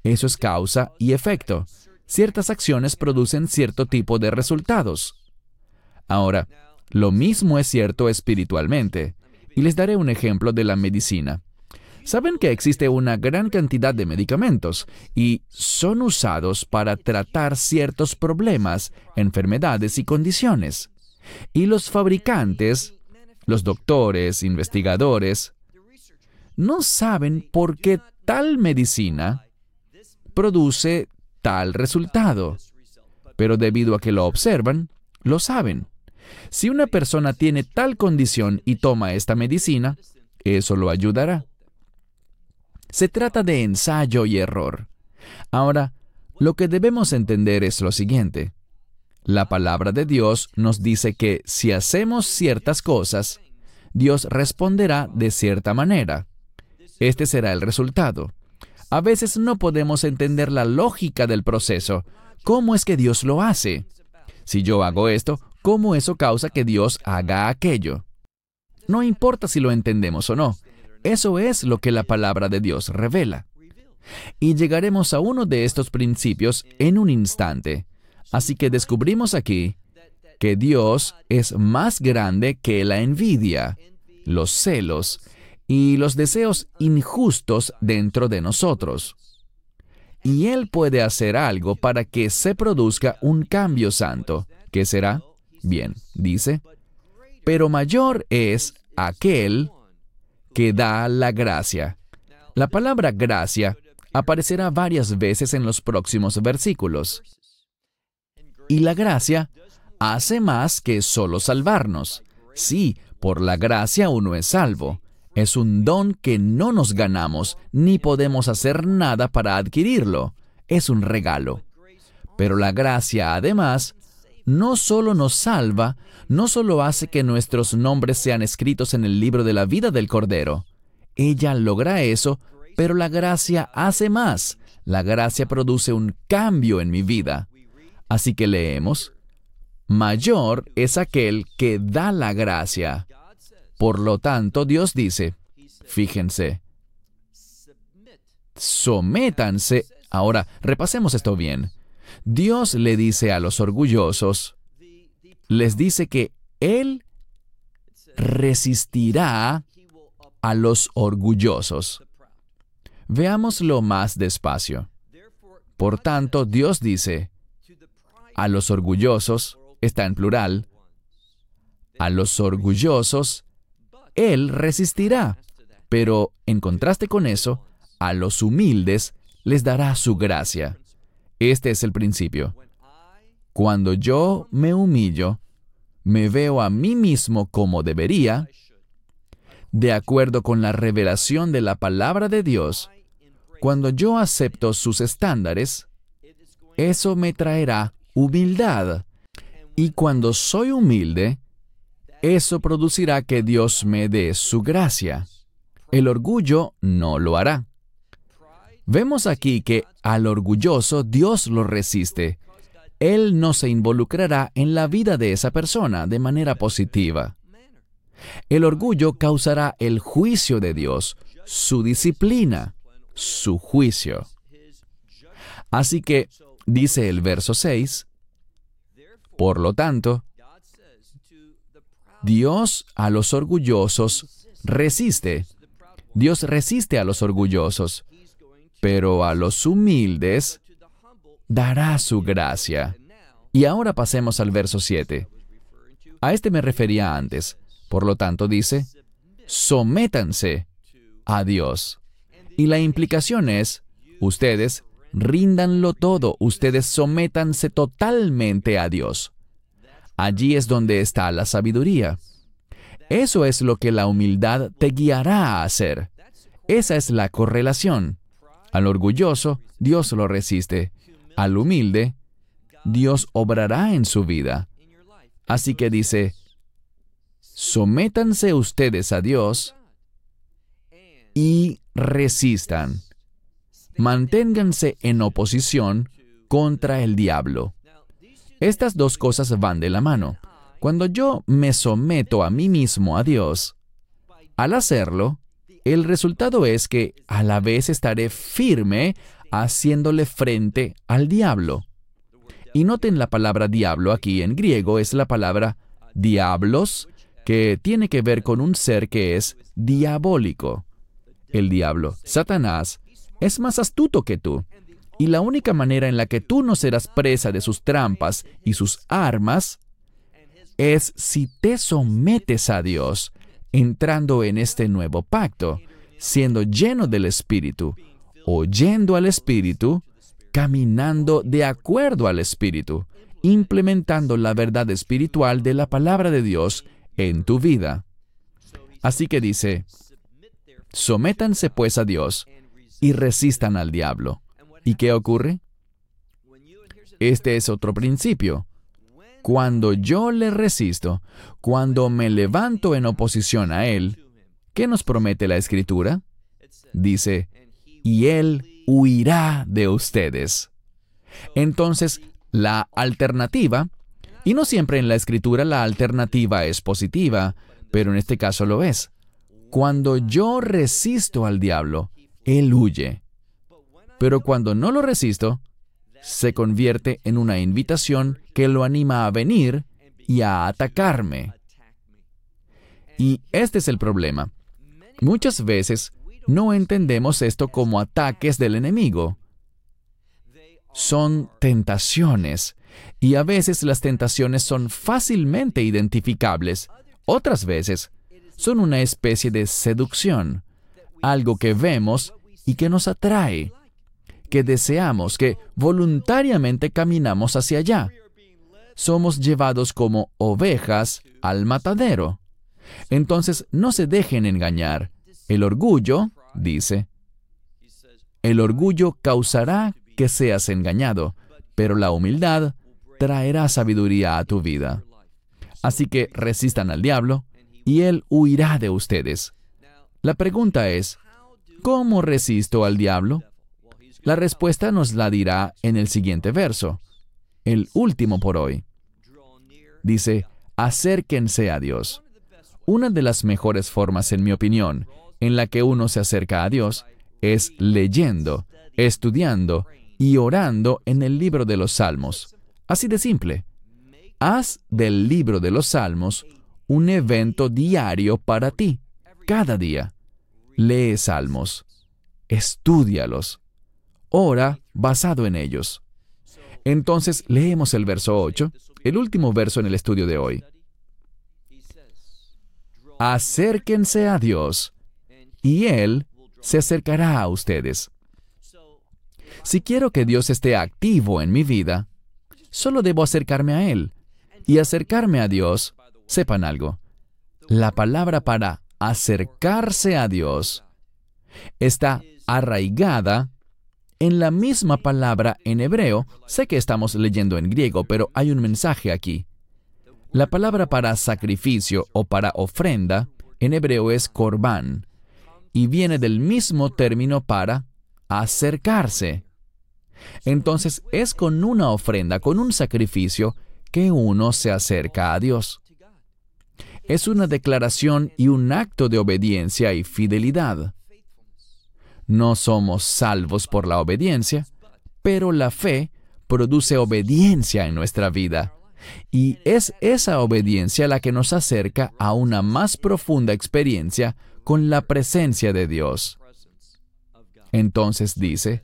Eso 0.06 0.28
es 0.28 0.38
causa 0.38 0.94
y 1.00 1.14
efecto. 1.14 1.66
Ciertas 2.06 2.52
acciones 2.52 2.96
producen 2.96 3.48
cierto 3.48 3.88
tipo 3.88 4.20
de 4.20 4.30
resultados. 4.30 5.16
Ahora, 6.08 6.48
lo 6.92 7.12
mismo 7.12 7.58
es 7.58 7.66
cierto 7.66 8.08
espiritualmente. 8.08 9.16
Y 9.56 9.64
les 9.64 9.76
daré 9.76 9.96
un 9.96 10.10
ejemplo 10.10 10.52
de 10.54 10.64
la 10.64 10.76
medicina. 10.76 11.42
Saben 12.04 12.38
que 12.38 12.52
existe 12.52 12.88
una 12.88 13.18
gran 13.18 13.50
cantidad 13.50 13.96
de 13.96 14.06
medicamentos 14.06 14.86
y 15.16 15.42
son 15.50 16.04
usados 16.04 16.66
para 16.66 16.98
tratar 16.98 17.58
ciertos 17.58 18.16
problemas, 18.16 18.94
enfermedades 19.16 19.98
y 19.98 20.06
condiciones. 20.06 20.92
Y 21.52 21.66
los 21.66 21.90
fabricantes, 21.90 22.94
los 23.48 23.64
doctores, 23.64 24.44
investigadores, 24.44 25.56
no 26.56 26.84
saben 26.84 27.50
por 27.52 27.76
qué 27.76 28.00
tal 28.24 28.60
medicina 28.60 29.45
produce 30.36 31.08
tal 31.42 31.74
resultado, 31.74 32.58
pero 33.36 33.58
debido 33.58 33.96
a 33.96 34.00
que 34.00 34.12
lo 34.12 34.26
observan, 34.26 34.90
lo 35.24 35.40
saben. 35.40 35.88
Si 36.50 36.70
una 36.70 36.88
persona 36.88 37.34
tiene 37.34 37.64
tal 37.64 37.98
condición 37.98 38.62
y 38.66 38.78
toma 38.78 39.14
esta 39.14 39.36
medicina, 39.36 39.98
eso 40.44 40.76
lo 40.76 40.90
ayudará. 40.90 41.46
Se 42.90 43.10
trata 43.10 43.44
de 43.44 43.64
ensayo 43.64 44.26
y 44.26 44.38
error. 44.38 44.88
Ahora, 45.52 45.94
lo 46.38 46.54
que 46.54 46.68
debemos 46.68 47.14
entender 47.14 47.64
es 47.64 47.82
lo 47.82 47.92
siguiente. 47.92 48.54
La 49.24 49.50
palabra 49.50 49.92
de 49.92 50.06
Dios 50.06 50.50
nos 50.56 50.84
dice 50.84 51.16
que 51.16 51.42
si 51.46 51.72
hacemos 51.72 52.28
ciertas 52.28 52.82
cosas, 52.82 53.42
Dios 53.94 54.28
responderá 54.30 55.10
de 55.14 55.32
cierta 55.32 55.74
manera. 55.74 56.28
Este 57.00 57.26
será 57.26 57.52
el 57.54 57.62
resultado. 57.62 58.32
A 58.90 59.02
veces 59.02 59.38
no 59.38 59.58
podemos 59.58 60.04
entender 60.04 60.52
la 60.52 60.66
lógica 60.66 61.28
del 61.28 61.44
proceso. 61.44 62.06
¿Cómo 62.44 62.76
es 62.76 62.86
que 62.86 62.98
Dios 62.98 63.24
lo 63.24 63.42
hace? 63.42 63.86
Si 64.44 64.62
yo 64.62 64.84
hago 64.84 65.10
esto, 65.10 65.40
cómo 65.62 65.96
eso 65.96 66.16
causa 66.16 66.50
que 66.50 66.64
Dios 66.64 67.00
haga 67.04 67.50
aquello. 67.50 68.06
No 68.88 69.02
importa 69.02 69.48
si 69.48 69.60
lo 69.60 69.72
entendemos 69.72 70.30
o 70.30 70.36
no, 70.36 70.58
eso 71.04 71.40
es 71.40 71.64
lo 71.64 71.80
que 71.80 71.92
la 71.92 72.04
palabra 72.04 72.50
de 72.50 72.60
Dios 72.60 72.90
revela. 72.90 73.48
Y 74.40 74.54
llegaremos 74.54 75.14
a 75.14 75.20
uno 75.20 75.46
de 75.46 75.66
estos 75.66 75.90
principios 75.90 76.66
en 76.78 77.00
un 77.00 77.10
instante. 77.10 77.88
Así 78.32 78.56
que 78.56 78.70
descubrimos 78.70 79.34
aquí 79.34 79.78
que 80.40 80.56
Dios 80.56 81.16
es 81.30 81.58
más 81.58 82.00
grande 82.00 82.56
que 82.56 82.84
la 82.86 83.00
envidia, 83.00 83.78
los 84.26 84.52
celos 84.52 85.22
y 85.68 85.98
los 85.98 86.16
deseos 86.16 86.68
injustos 86.80 87.74
dentro 87.82 88.28
de 88.28 88.42
nosotros. 88.42 89.16
Y 90.24 90.48
Él 90.48 90.70
puede 90.70 91.02
hacer 91.02 91.38
algo 91.38 91.76
para 91.76 92.04
que 92.04 92.30
se 92.30 92.56
produzca 92.56 93.18
un 93.22 93.46
cambio 93.46 93.92
santo. 93.92 94.48
¿Qué 94.72 94.86
será? 94.86 95.22
Bien, 95.62 95.96
dice, 96.14 96.62
pero 97.44 97.70
mayor 97.70 98.26
es 98.30 98.74
aquel 98.96 99.72
que 100.54 100.74
da 100.74 101.08
la 101.10 101.32
gracia. 101.32 101.98
La 102.56 102.68
palabra 102.68 103.12
gracia 103.12 103.78
aparecerá 104.14 104.70
varias 104.70 105.18
veces 105.18 105.54
en 105.54 105.64
los 105.64 105.82
próximos 105.82 106.42
versículos. 106.42 107.22
Y 108.68 108.80
la 108.80 108.94
gracia 108.94 109.50
hace 110.00 110.40
más 110.40 110.82
que 110.82 111.02
solo 111.02 111.40
salvarnos. 111.40 112.24
Sí, 112.54 112.98
por 113.20 113.42
la 113.42 113.58
gracia 113.58 114.10
uno 114.10 114.34
es 114.34 114.48
salvo. 114.48 115.02
Es 115.36 115.58
un 115.58 115.84
don 115.84 116.14
que 116.14 116.40
no 116.40 116.72
nos 116.72 116.94
ganamos 116.94 117.58
ni 117.74 118.00
podemos 118.00 118.48
hacer 118.48 118.88
nada 118.88 119.28
para 119.28 119.58
adquirirlo. 119.58 120.34
Es 120.68 120.90
un 120.90 121.02
regalo. 121.02 121.62
Pero 122.38 122.56
la 122.56 122.72
gracia 122.72 123.36
además 123.36 123.96
no 124.46 124.78
solo 124.78 125.14
nos 125.14 125.34
salva, 125.34 125.98
no 126.28 126.48
solo 126.48 126.84
hace 126.84 127.08
que 127.08 127.24
nuestros 127.24 127.74
nombres 127.74 128.18
sean 128.18 128.42
escritos 128.42 128.94
en 128.94 129.04
el 129.04 129.20
libro 129.20 129.44
de 129.44 129.54
la 129.54 129.66
vida 129.66 129.92
del 129.92 130.08
Cordero. 130.08 130.66
Ella 131.16 131.54
logra 131.54 132.02
eso, 132.02 132.40
pero 132.78 132.94
la 132.94 133.10
gracia 133.10 133.70
hace 133.74 134.10
más. 134.10 134.58
La 134.86 135.04
gracia 135.04 135.48
produce 135.48 135.94
un 135.94 136.16
cambio 136.28 136.80
en 136.80 136.92
mi 136.92 137.02
vida. 137.02 137.50
Así 138.08 138.36
que 138.36 138.48
leemos, 138.48 139.14
mayor 139.88 140.66
es 140.76 140.98
aquel 140.98 141.46
que 141.58 141.80
da 141.80 142.12
la 142.12 142.34
gracia. 142.34 143.08
Por 143.78 144.00
lo 144.00 144.20
tanto, 144.20 144.66
Dios 144.66 144.94
dice, 144.94 145.36
fíjense, 145.86 146.62
sométanse. 148.56 149.86
Ahora, 150.10 150.48
repasemos 150.62 151.14
esto 151.14 151.36
bien. 151.36 151.72
Dios 152.24 152.74
le 152.74 152.96
dice 152.98 153.32
a 153.32 153.40
los 153.40 153.60
orgullosos, 153.60 154.56
les 155.48 155.78
dice 155.78 156.08
que 156.08 156.32
Él 156.60 157.04
resistirá 158.16 159.64
a 160.42 160.54
los 160.54 160.90
orgullosos. 160.94 162.04
Veámoslo 163.08 163.82
más 163.82 164.18
despacio. 164.18 164.90
Por 165.78 166.00
tanto, 166.00 166.46
Dios 166.46 166.80
dice, 166.80 167.30
a 168.36 168.48
los 168.48 168.72
orgullosos, 168.72 169.60
está 169.82 170.06
en 170.06 170.16
plural, 170.16 170.68
a 172.00 172.10
los 172.10 172.40
orgullosos, 172.40 173.45
Él 174.16 174.50
resistirá, 174.50 175.38
pero 175.90 176.32
en 176.46 176.60
contraste 176.60 177.08
con 177.08 177.28
eso, 177.28 177.62
a 178.00 178.14
los 178.14 178.42
humildes 178.42 179.14
les 179.44 179.64
dará 179.64 179.96
su 179.96 180.16
gracia. 180.16 180.78
Este 181.40 181.70
es 181.70 181.84
el 181.84 181.92
principio. 181.92 182.56
Cuando 183.54 183.94
yo 183.94 184.48
me 184.52 184.74
humillo, 184.74 185.40
me 186.04 186.30
veo 186.30 186.62
a 186.62 186.70
mí 186.70 186.96
mismo 186.96 187.48
como 187.48 187.84
debería, 187.84 188.48
de 189.72 189.92
acuerdo 189.92 190.42
con 190.42 190.62
la 190.62 190.72
revelación 190.72 191.52
de 191.52 191.62
la 191.62 191.76
palabra 191.76 192.30
de 192.30 192.44
Dios, 192.44 192.90
Cuando 193.60 193.90
yo 193.90 194.18
acepto 194.18 194.74
sus 194.74 195.02
estándares, 195.02 195.88
eso 196.78 197.16
me 197.16 197.34
traerá 197.34 197.94
humildad. 198.14 199.06
Y 199.76 199.92
cuando 199.92 200.34
soy 200.34 200.72
humilde, 200.72 201.40
eso 202.26 202.60
producirá 202.60 203.22
que 203.22 203.44
Dios 203.44 203.86
me 203.86 204.10
dé 204.10 204.34
su 204.34 204.62
gracia. 204.62 205.28
El 205.92 206.08
orgullo 206.08 206.74
no 206.82 207.20
lo 207.20 207.38
hará. 207.38 207.66
Vemos 208.88 209.28
aquí 209.28 209.62
que 209.62 209.84
al 210.02 210.26
orgulloso 210.26 211.04
Dios 211.04 211.48
lo 211.48 211.64
resiste. 211.64 212.40
Él 213.00 213.40
no 213.40 213.54
se 213.54 213.70
involucrará 213.70 214.52
en 214.56 214.74
la 214.74 214.88
vida 214.88 215.18
de 215.18 215.34
esa 215.34 215.52
persona 215.52 216.08
de 216.08 216.20
manera 216.20 216.56
positiva. 216.56 217.36
El 218.50 218.64
orgullo 218.64 219.14
causará 219.14 219.76
el 219.80 220.00
juicio 220.00 220.60
de 220.60 220.74
Dios, 220.74 221.18
su 221.46 221.84
disciplina, 221.84 222.76
su 223.14 223.60
juicio. 223.60 224.26
Así 225.70 226.02
que, 226.02 226.30
dice 226.66 227.10
el 227.10 227.22
verso 227.22 227.54
6, 227.54 228.08
por 229.38 229.60
lo 229.60 229.74
tanto, 229.74 230.24
Dios 232.26 232.88
a 232.96 233.12
los 233.12 233.34
orgullosos 233.34 234.48
resiste. 234.64 235.46
Dios 236.16 236.42
resiste 236.42 236.98
a 236.98 237.04
los 237.04 237.22
orgullosos, 237.22 238.04
pero 238.82 239.24
a 239.26 239.36
los 239.36 239.66
humildes 239.68 240.60
dará 241.48 242.00
su 242.00 242.24
gracia. 242.24 242.98
Y 243.52 243.66
ahora 243.66 243.94
pasemos 243.94 244.40
al 244.40 244.50
verso 244.50 244.80
7. 244.80 245.28
A 246.20 246.34
este 246.34 246.50
me 246.50 246.62
refería 246.62 247.16
antes. 247.16 247.58
Por 247.90 248.04
lo 248.06 248.16
tanto, 248.16 248.48
dice, 248.48 248.88
sométanse 249.46 250.68
a 251.26 251.44
Dios. 251.44 252.00
Y 252.58 252.66
la 252.66 252.80
implicación 252.80 253.50
es, 253.50 253.84
ustedes 254.20 254.84
ríndanlo 255.14 255.94
todo, 255.94 256.36
ustedes 256.40 256.88
sométanse 256.88 257.70
totalmente 257.70 258.80
a 258.80 258.90
Dios. 258.90 259.35
Allí 260.18 260.56
es 260.56 260.68
donde 260.68 261.02
está 261.02 261.32
la 261.32 261.46
sabiduría. 261.46 262.20
Eso 263.10 263.46
es 263.46 263.62
lo 263.62 263.78
que 263.78 263.92
la 263.92 264.08
humildad 264.08 264.72
te 264.78 264.88
guiará 264.88 265.60
a 265.60 265.64
hacer. 265.64 266.12
Esa 266.68 266.96
es 266.96 267.10
la 267.10 267.30
correlación. 267.30 268.18
Al 268.72 268.88
orgulloso, 268.88 269.62
Dios 269.80 270.12
lo 270.12 270.28
resiste. 270.28 270.92
Al 271.36 271.58
humilde, 271.58 272.16
Dios 272.84 273.28
obrará 273.34 273.94
en 273.94 274.06
su 274.06 274.26
vida. 274.26 274.70
Así 275.48 275.76
que 275.76 275.90
dice, 275.90 276.34
sométanse 277.40 278.54
ustedes 278.54 279.12
a 279.12 279.22
Dios 279.22 279.76
y 281.34 281.82
resistan. 281.94 283.02
Manténganse 283.98 284.98
en 285.02 285.22
oposición 285.22 286.10
contra 286.48 287.02
el 287.02 287.16
diablo. 287.16 287.76
Estas 288.66 288.98
dos 288.98 289.20
cosas 289.20 289.60
van 289.60 289.80
de 289.80 289.92
la 289.92 290.02
mano. 290.02 290.38
Cuando 290.80 291.06
yo 291.06 291.44
me 291.46 291.72
someto 291.72 292.44
a 292.44 292.50
mí 292.50 292.68
mismo 292.68 293.16
a 293.16 293.24
Dios, 293.24 293.76
al 294.58 294.74
hacerlo, 294.74 295.40
el 295.84 296.04
resultado 296.04 296.66
es 296.66 296.88
que 296.88 297.14
a 297.28 297.44
la 297.44 297.60
vez 297.60 297.90
estaré 297.90 298.32
firme 298.32 299.16
haciéndole 299.52 300.26
frente 300.26 300.96
al 301.06 301.28
diablo. 301.28 301.84
Y 302.74 302.86
noten 302.86 303.20
la 303.20 303.30
palabra 303.30 303.68
diablo 303.68 304.12
aquí 304.12 304.42
en 304.42 304.56
griego 304.56 304.98
es 304.98 305.14
la 305.14 305.28
palabra 305.28 305.78
diablos, 306.16 307.08
que 307.46 307.78
tiene 307.80 308.10
que 308.10 308.24
ver 308.24 308.42
con 308.42 308.62
un 308.62 308.74
ser 308.74 309.10
que 309.10 309.36
es 309.36 309.58
diabólico. 309.76 310.86
El 311.50 311.70
diablo, 311.70 312.18
Satanás, 312.24 313.00
es 313.40 313.60
más 313.60 313.78
astuto 313.78 314.24
que 314.24 314.40
tú. 314.40 314.66
Y 315.18 315.28
la 315.28 315.42
única 315.42 315.74
manera 315.74 316.08
en 316.08 316.18
la 316.18 316.26
que 316.26 316.42
tú 316.42 316.64
no 316.64 316.76
serás 316.76 317.08
presa 317.08 317.52
de 317.52 317.62
sus 317.62 317.84
trampas 317.84 318.46
y 318.64 318.74
sus 318.74 319.00
armas 319.08 319.80
es 320.78 321.14
si 321.16 321.48
te 321.62 321.78
sometes 321.78 322.70
a 322.70 322.82
Dios, 322.82 323.32
entrando 323.72 324.44
en 324.44 324.58
este 324.58 324.88
nuevo 324.90 325.22
pacto, 325.22 325.80
siendo 326.18 326.64
lleno 326.64 327.08
del 327.08 327.26
Espíritu, 327.26 327.96
oyendo 328.46 329.16
al 329.16 329.26
Espíritu, 329.26 330.04
caminando 330.52 331.42
de 331.44 331.66
acuerdo 331.66 332.28
al 332.28 332.40
Espíritu, 332.40 333.06
implementando 333.42 334.38
la 334.38 334.54
verdad 334.54 334.90
espiritual 334.90 335.62
de 335.62 335.74
la 335.74 335.88
palabra 335.88 336.32
de 336.32 336.42
Dios 336.42 336.86
en 337.16 337.44
tu 337.44 337.60
vida. 337.60 338.06
Así 339.02 339.28
que 339.28 339.40
dice, 339.40 339.86
sométanse 340.92 341.70
pues 341.70 341.98
a 341.98 342.06
Dios 342.06 342.48
y 343.02 343.14
resistan 343.14 343.78
al 343.78 343.92
diablo. 343.92 344.42
¿Y 344.86 344.96
qué 344.96 345.12
ocurre? 345.12 345.60
Este 347.20 347.56
es 347.56 347.70
otro 347.70 347.94
principio. 347.94 348.68
Cuando 349.42 349.94
yo 349.94 350.32
le 350.32 350.52
resisto, 350.52 351.22
cuando 351.60 352.10
me 352.10 352.30
levanto 352.30 352.96
en 352.96 353.08
oposición 353.08 353.72
a 353.72 353.88
Él, 353.88 354.24
¿qué 354.74 354.88
nos 354.88 355.04
promete 355.04 355.48
la 355.48 355.58
Escritura? 355.58 356.22
Dice, 356.94 357.50
y 358.04 358.28
Él 358.28 358.84
huirá 358.86 359.66
de 359.68 359.88
ustedes. 359.88 360.70
Entonces, 361.56 362.22
la 362.52 362.88
alternativa, 362.96 363.90
y 364.44 364.54
no 364.54 364.66
siempre 364.66 365.00
en 365.00 365.08
la 365.08 365.16
Escritura 365.16 365.66
la 365.66 365.84
alternativa 365.84 366.66
es 366.66 366.82
positiva, 366.82 367.56
pero 367.90 368.12
en 368.12 368.18
este 368.18 368.38
caso 368.38 368.68
lo 368.68 368.84
es. 368.84 369.10
Cuando 369.72 370.18
yo 370.18 370.62
resisto 370.62 371.48
al 371.48 371.60
diablo, 371.60 372.12
Él 372.44 372.74
huye. 372.74 373.25
Pero 374.20 374.42
cuando 374.42 374.76
no 374.76 374.92
lo 374.92 375.02
resisto, 375.02 375.62
se 376.22 376.54
convierte 376.54 377.20
en 377.24 377.38
una 377.38 377.60
invitación 377.60 378.40
que 378.54 378.68
lo 378.68 378.84
anima 378.84 379.26
a 379.26 379.32
venir 379.32 379.86
y 380.28 380.42
a 380.42 380.68
atacarme. 380.68 381.54
Y 383.18 383.42
este 383.52 383.78
es 383.78 383.88
el 383.88 383.98
problema. 383.98 384.50
Muchas 385.22 385.64
veces 385.64 386.12
no 386.48 386.74
entendemos 386.74 387.42
esto 387.42 387.68
como 387.68 388.00
ataques 388.00 388.58
del 388.58 388.76
enemigo. 388.76 389.38
Son 390.94 391.50
tentaciones, 391.60 392.76
y 393.20 393.36
a 393.36 393.44
veces 393.44 393.84
las 393.84 394.02
tentaciones 394.02 394.64
son 394.64 394.90
fácilmente 394.90 395.84
identificables. 395.84 396.90
Otras 397.26 397.66
veces 397.66 398.12
son 398.56 398.80
una 398.80 399.02
especie 399.02 399.52
de 399.52 399.68
seducción, 399.68 400.64
algo 401.22 401.58
que 401.58 401.74
vemos 401.74 402.34
y 402.66 402.76
que 402.76 402.90
nos 402.90 403.08
atrae 403.08 403.72
que 404.50 404.64
deseamos, 404.64 405.38
que 405.38 405.58
voluntariamente 405.76 406.92
caminamos 406.92 407.56
hacia 407.56 407.80
allá. 407.80 408.10
Somos 408.96 409.40
llevados 409.40 409.94
como 409.94 410.32
ovejas 410.38 411.22
al 411.42 411.66
matadero. 411.66 412.40
Entonces 413.10 413.66
no 413.72 413.92
se 413.92 414.08
dejen 414.08 414.46
engañar. 414.46 415.12
El 415.48 415.64
orgullo, 415.64 416.32
dice, 416.54 417.08
el 418.42 418.60
orgullo 418.60 419.18
causará 419.22 419.96
que 420.16 420.30
seas 420.30 420.70
engañado, 420.70 421.36
pero 421.74 421.96
la 421.96 422.12
humildad 422.12 422.76
traerá 423.20 423.68
sabiduría 423.70 424.38
a 424.38 424.46
tu 424.46 424.62
vida. 424.62 425.04
Así 425.82 426.06
que 426.06 426.30
resistan 426.32 426.92
al 426.92 427.02
diablo 427.02 427.46
y 427.86 428.02
él 428.02 428.24
huirá 428.30 428.78
de 428.78 428.90
ustedes. 428.90 429.54
La 430.22 430.34
pregunta 430.34 430.90
es, 430.90 431.18
¿cómo 431.82 432.22
resisto 432.22 432.86
al 432.86 432.98
diablo? 432.98 433.44
La 434.26 434.36
respuesta 434.36 434.92
nos 434.92 435.14
la 435.14 435.30
dirá 435.30 435.76
en 435.84 435.98
el 435.98 436.08
siguiente 436.08 436.52
verso, 436.52 437.00
el 437.64 437.90
último 437.94 438.40
por 438.40 438.58
hoy. 438.58 438.84
Dice, 440.02 440.48
acérquense 440.76 441.70
a 441.70 441.80
Dios. 441.80 442.24
Una 442.88 443.12
de 443.12 443.22
las 443.22 443.44
mejores 443.44 443.92
formas, 443.92 444.32
en 444.32 444.44
mi 444.44 444.52
opinión, 444.52 445.08
en 445.40 445.56
la 445.56 445.68
que 445.68 445.84
uno 445.84 446.08
se 446.08 446.20
acerca 446.20 446.64
a 446.64 446.72
Dios 446.72 447.06
es 447.42 447.72
leyendo, 447.78 448.66
estudiando 448.98 449.86
y 450.18 450.38
orando 450.38 451.04
en 451.06 451.22
el 451.22 451.38
libro 451.38 451.66
de 451.66 451.78
los 451.78 451.92
Salmos. 451.92 452.56
Así 452.88 453.08
de 453.08 453.20
simple. 453.20 453.64
Haz 454.40 454.80
del 454.90 455.28
libro 455.28 455.60
de 455.60 455.70
los 455.70 455.86
Salmos 455.86 456.48
un 456.88 457.10
evento 457.10 457.70
diario 457.70 458.38
para 458.38 458.72
ti, 458.72 459.02
cada 459.46 459.78
día. 459.78 460.14
Lee 460.76 461.16
salmos, 461.16 461.86
estudialos, 462.48 463.62
ora 464.36 464.80
basado 464.94 465.46
en 465.46 465.56
ellos. 465.56 466.02
Entonces 466.84 467.44
leemos 467.48 467.94
el 467.94 468.06
verso 468.06 468.38
8, 468.42 468.72
el 469.04 469.18
último 469.18 469.54
verso 469.54 469.80
en 469.80 469.86
el 469.86 469.94
estudio 469.94 470.28
de 470.28 470.38
hoy. 470.38 470.64
Acérquense 473.18 474.28
a 474.28 474.38
Dios 474.38 474.94
y 475.62 475.86
Él 475.86 476.28
se 476.60 476.80
acercará 476.80 477.40
a 477.40 477.48
ustedes. 477.48 478.12
Si 479.64 479.82
quiero 479.82 480.12
que 480.12 480.26
Dios 480.26 480.50
esté 480.50 480.76
activo 480.76 481.42
en 481.42 481.52
mi 481.52 481.64
vida, 481.64 482.08
solo 482.70 483.02
debo 483.02 483.24
acercarme 483.24 483.74
a 483.74 483.90
Él. 483.90 484.12
Y 484.68 484.80
acercarme 484.80 485.40
a 485.40 485.48
Dios, 485.48 485.94
sepan 486.26 486.64
algo, 486.64 487.00
la 487.68 487.92
palabra 487.92 488.42
para 488.42 488.82
acercarse 489.00 490.18
a 490.18 490.28
Dios 490.28 490.84
está 491.80 492.24
arraigada 492.48 493.52
en 494.20 494.40
la 494.40 494.52
misma 494.52 494.98
palabra 494.98 495.58
en 495.66 495.82
hebreo, 495.82 496.26
sé 496.48 496.68
que 496.68 496.78
estamos 496.78 497.16
leyendo 497.16 497.58
en 497.58 497.70
griego, 497.70 498.06
pero 498.06 498.32
hay 498.34 498.52
un 498.52 498.62
mensaje 498.62 499.12
aquí. 499.12 499.46
La 500.32 500.48
palabra 500.48 500.88
para 500.88 501.16
sacrificio 501.16 502.08
o 502.14 502.26
para 502.26 502.52
ofrenda 502.56 503.30
en 503.60 503.74
hebreo 503.74 504.12
es 504.12 504.30
corbán 504.30 505.08
y 505.72 505.88
viene 505.88 506.20
del 506.20 506.40
mismo 506.40 506.90
término 506.92 507.42
para 507.42 507.86
acercarse. 508.28 509.46
Entonces 510.46 511.04
es 511.12 511.34
con 511.34 511.64
una 511.64 511.92
ofrenda, 511.92 512.40
con 512.40 512.60
un 512.60 512.72
sacrificio, 512.72 513.56
que 513.92 514.12
uno 514.12 514.52
se 514.52 514.72
acerca 514.72 515.34
a 515.34 515.40
Dios. 515.40 515.82
Es 517.04 517.28
una 517.28 517.48
declaración 517.48 518.34
y 518.36 518.48
un 518.48 518.72
acto 518.72 519.10
de 519.10 519.20
obediencia 519.20 519.94
y 519.94 520.04
fidelidad. 520.04 520.95
No 522.28 522.56
somos 522.56 523.04
salvos 523.04 523.68
por 523.68 523.88
la 523.88 524.00
obediencia, 524.00 524.66
pero 525.22 525.52
la 525.52 525.72
fe 525.72 526.12
produce 526.48 526.98
obediencia 526.98 527.88
en 527.88 527.96
nuestra 527.96 528.30
vida. 528.30 528.74
Y 529.32 529.60
es 529.66 529.94
esa 530.02 530.40
obediencia 530.40 531.08
la 531.08 531.20
que 531.20 531.32
nos 531.32 531.54
acerca 531.54 532.14
a 532.18 532.34
una 532.34 532.62
más 532.62 532.98
profunda 532.98 533.54
experiencia 533.54 534.36
con 534.64 534.90
la 534.90 535.02
presencia 535.02 535.74
de 535.74 535.88
Dios. 535.88 536.40
Entonces 537.72 538.36
dice, 538.36 538.84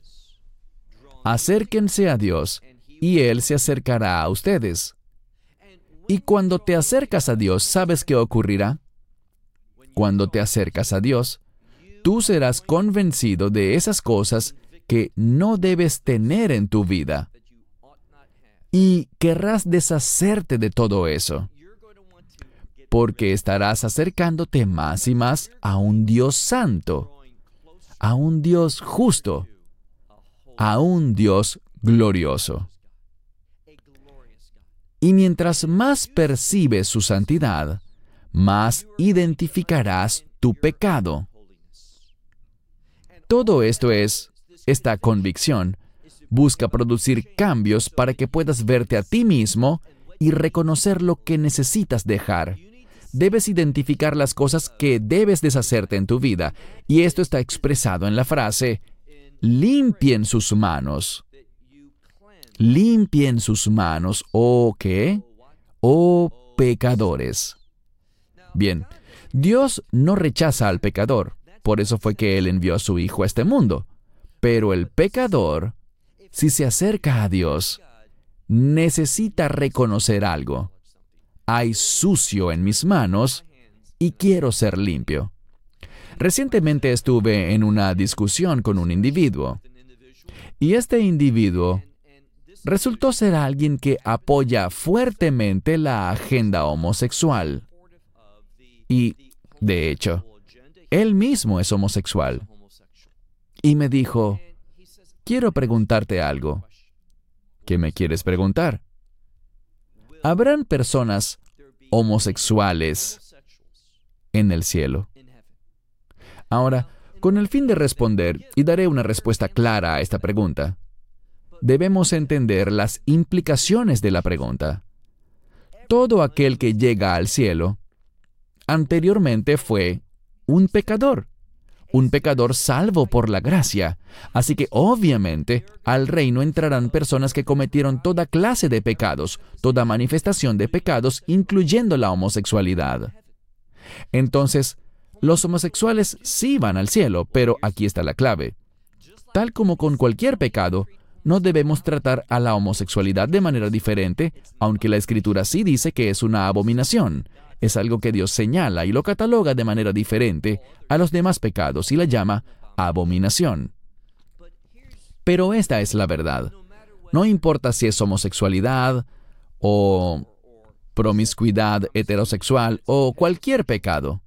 acérquense 1.24 2.08
a 2.08 2.16
Dios 2.16 2.62
y 3.00 3.20
Él 3.20 3.42
se 3.42 3.54
acercará 3.54 4.22
a 4.22 4.28
ustedes. 4.28 4.94
Y 6.08 6.18
cuando 6.18 6.58
te 6.58 6.76
acercas 6.76 7.28
a 7.28 7.36
Dios, 7.36 7.62
¿sabes 7.62 8.04
qué 8.04 8.14
ocurrirá? 8.16 8.80
Cuando 9.94 10.28
te 10.28 10.40
acercas 10.40 10.92
a 10.92 11.00
Dios, 11.00 11.40
tú 12.02 12.20
serás 12.20 12.60
convencido 12.60 13.50
de 13.50 13.74
esas 13.74 14.02
cosas 14.02 14.54
que 14.86 15.12
no 15.16 15.56
debes 15.56 16.02
tener 16.02 16.52
en 16.52 16.68
tu 16.68 16.84
vida. 16.84 17.30
Y 18.70 19.08
querrás 19.18 19.68
deshacerte 19.68 20.58
de 20.58 20.70
todo 20.70 21.06
eso, 21.06 21.48
porque 22.88 23.32
estarás 23.32 23.84
acercándote 23.84 24.66
más 24.66 25.08
y 25.08 25.14
más 25.14 25.50
a 25.60 25.76
un 25.76 26.06
Dios 26.06 26.36
santo, 26.36 27.22
a 27.98 28.14
un 28.14 28.42
Dios 28.42 28.80
justo, 28.80 29.46
a 30.56 30.78
un 30.78 31.14
Dios 31.14 31.60
glorioso. 31.82 32.68
Y 35.00 35.14
mientras 35.14 35.66
más 35.66 36.06
percibes 36.06 36.86
su 36.86 37.00
santidad, 37.00 37.82
más 38.30 38.86
identificarás 38.98 40.24
tu 40.38 40.54
pecado. 40.54 41.28
Todo 43.32 43.62
esto 43.62 43.90
es, 43.90 44.30
esta 44.66 44.98
convicción, 44.98 45.78
busca 46.28 46.68
producir 46.68 47.34
cambios 47.34 47.88
para 47.88 48.12
que 48.12 48.28
puedas 48.28 48.66
verte 48.66 48.98
a 48.98 49.02
ti 49.02 49.24
mismo 49.24 49.80
y 50.18 50.32
reconocer 50.32 51.00
lo 51.00 51.16
que 51.16 51.38
necesitas 51.38 52.04
dejar. 52.04 52.58
Debes 53.10 53.48
identificar 53.48 54.18
las 54.18 54.34
cosas 54.34 54.68
que 54.68 55.00
debes 55.00 55.40
deshacerte 55.40 55.96
en 55.96 56.06
tu 56.06 56.20
vida, 56.20 56.52
y 56.86 57.04
esto 57.04 57.22
está 57.22 57.40
expresado 57.40 58.06
en 58.06 58.16
la 58.16 58.26
frase, 58.26 58.82
limpien 59.40 60.26
sus 60.26 60.52
manos. 60.52 61.24
Limpien 62.58 63.40
sus 63.40 63.66
manos, 63.66 64.26
¿o 64.32 64.76
qué? 64.78 65.22
Oh 65.80 66.54
pecadores. 66.58 67.56
Bien, 68.52 68.84
Dios 69.32 69.82
no 69.90 70.16
rechaza 70.16 70.68
al 70.68 70.80
pecador. 70.80 71.38
Por 71.62 71.80
eso 71.80 71.98
fue 71.98 72.14
que 72.14 72.38
Él 72.38 72.46
envió 72.46 72.74
a 72.74 72.78
su 72.78 72.98
Hijo 72.98 73.22
a 73.22 73.26
este 73.26 73.44
mundo. 73.44 73.86
Pero 74.40 74.72
el 74.72 74.88
pecador, 74.88 75.74
si 76.30 76.50
se 76.50 76.64
acerca 76.64 77.22
a 77.22 77.28
Dios, 77.28 77.80
necesita 78.48 79.48
reconocer 79.48 80.24
algo. 80.24 80.72
Hay 81.46 81.74
sucio 81.74 82.52
en 82.52 82.64
mis 82.64 82.84
manos 82.84 83.44
y 83.98 84.12
quiero 84.12 84.52
ser 84.52 84.78
limpio. 84.78 85.32
Recientemente 86.18 86.92
estuve 86.92 87.54
en 87.54 87.64
una 87.64 87.94
discusión 87.94 88.62
con 88.62 88.78
un 88.78 88.90
individuo. 88.90 89.60
Y 90.58 90.74
este 90.74 91.00
individuo 91.00 91.82
resultó 92.64 93.12
ser 93.12 93.34
alguien 93.34 93.78
que 93.78 93.98
apoya 94.04 94.70
fuertemente 94.70 95.78
la 95.78 96.10
agenda 96.10 96.64
homosexual. 96.64 97.68
Y, 98.88 99.16
de 99.60 99.90
hecho, 99.90 100.24
él 100.92 101.14
mismo 101.14 101.58
es 101.58 101.72
homosexual. 101.72 102.46
Y 103.62 103.76
me 103.76 103.88
dijo, 103.88 104.38
quiero 105.24 105.50
preguntarte 105.52 106.20
algo. 106.20 106.66
¿Qué 107.64 107.78
me 107.78 107.92
quieres 107.92 108.22
preguntar? 108.22 108.82
¿Habrán 110.22 110.66
personas 110.66 111.40
homosexuales 111.90 113.34
en 114.34 114.52
el 114.52 114.64
cielo? 114.64 115.08
Ahora, 116.50 116.88
con 117.20 117.38
el 117.38 117.48
fin 117.48 117.66
de 117.66 117.74
responder, 117.74 118.50
y 118.54 118.64
daré 118.64 118.86
una 118.86 119.02
respuesta 119.02 119.48
clara 119.48 119.94
a 119.94 120.00
esta 120.02 120.18
pregunta, 120.18 120.76
debemos 121.62 122.12
entender 122.12 122.70
las 122.70 123.00
implicaciones 123.06 124.02
de 124.02 124.10
la 124.10 124.20
pregunta. 124.20 124.84
Todo 125.88 126.22
aquel 126.22 126.58
que 126.58 126.74
llega 126.74 127.14
al 127.14 127.28
cielo 127.28 127.78
anteriormente 128.66 129.56
fue 129.56 130.02
un 130.52 130.68
pecador, 130.68 131.28
un 131.92 132.10
pecador 132.10 132.54
salvo 132.54 133.06
por 133.06 133.30
la 133.30 133.40
gracia. 133.40 133.98
Así 134.34 134.54
que 134.54 134.68
obviamente 134.70 135.64
al 135.82 136.08
reino 136.08 136.42
entrarán 136.42 136.90
personas 136.90 137.32
que 137.32 137.44
cometieron 137.44 138.02
toda 138.02 138.26
clase 138.26 138.68
de 138.68 138.82
pecados, 138.82 139.40
toda 139.62 139.86
manifestación 139.86 140.58
de 140.58 140.68
pecados, 140.68 141.22
incluyendo 141.26 141.96
la 141.96 142.10
homosexualidad. 142.10 143.14
Entonces, 144.12 144.76
los 145.22 145.44
homosexuales 145.44 146.18
sí 146.22 146.58
van 146.58 146.76
al 146.76 146.88
cielo, 146.88 147.26
pero 147.30 147.56
aquí 147.62 147.86
está 147.86 148.02
la 148.02 148.14
clave. 148.14 148.54
Tal 149.32 149.54
como 149.54 149.78
con 149.78 149.96
cualquier 149.96 150.36
pecado, 150.36 150.86
no 151.24 151.40
debemos 151.40 151.82
tratar 151.82 152.26
a 152.28 152.40
la 152.40 152.54
homosexualidad 152.54 153.28
de 153.28 153.40
manera 153.40 153.70
diferente, 153.70 154.34
aunque 154.58 154.88
la 154.90 154.98
escritura 154.98 155.46
sí 155.46 155.62
dice 155.62 155.92
que 155.92 156.10
es 156.10 156.22
una 156.22 156.48
abominación 156.48 157.26
es 157.62 157.76
algo 157.76 158.00
que 158.00 158.12
Dios 158.12 158.32
señala 158.32 158.84
y 158.84 158.92
lo 158.92 159.04
cataloga 159.04 159.54
de 159.54 159.64
manera 159.64 159.92
diferente 159.92 160.60
a 160.88 160.98
los 160.98 161.12
demás 161.12 161.38
pecados 161.38 161.92
y 161.92 161.96
la 161.96 162.04
llama 162.04 162.44
abominación. 162.76 163.72
Pero 165.22 165.54
esta 165.54 165.80
es 165.80 165.94
la 165.94 166.08
verdad. 166.08 166.52
No 167.12 167.24
importa 167.24 167.72
si 167.72 167.86
es 167.86 168.00
homosexualidad 168.00 169.06
o 169.60 170.26
promiscuidad 170.92 171.84
heterosexual 171.94 172.82
o 172.84 173.14
cualquier 173.14 173.64
pecado. 173.64 174.20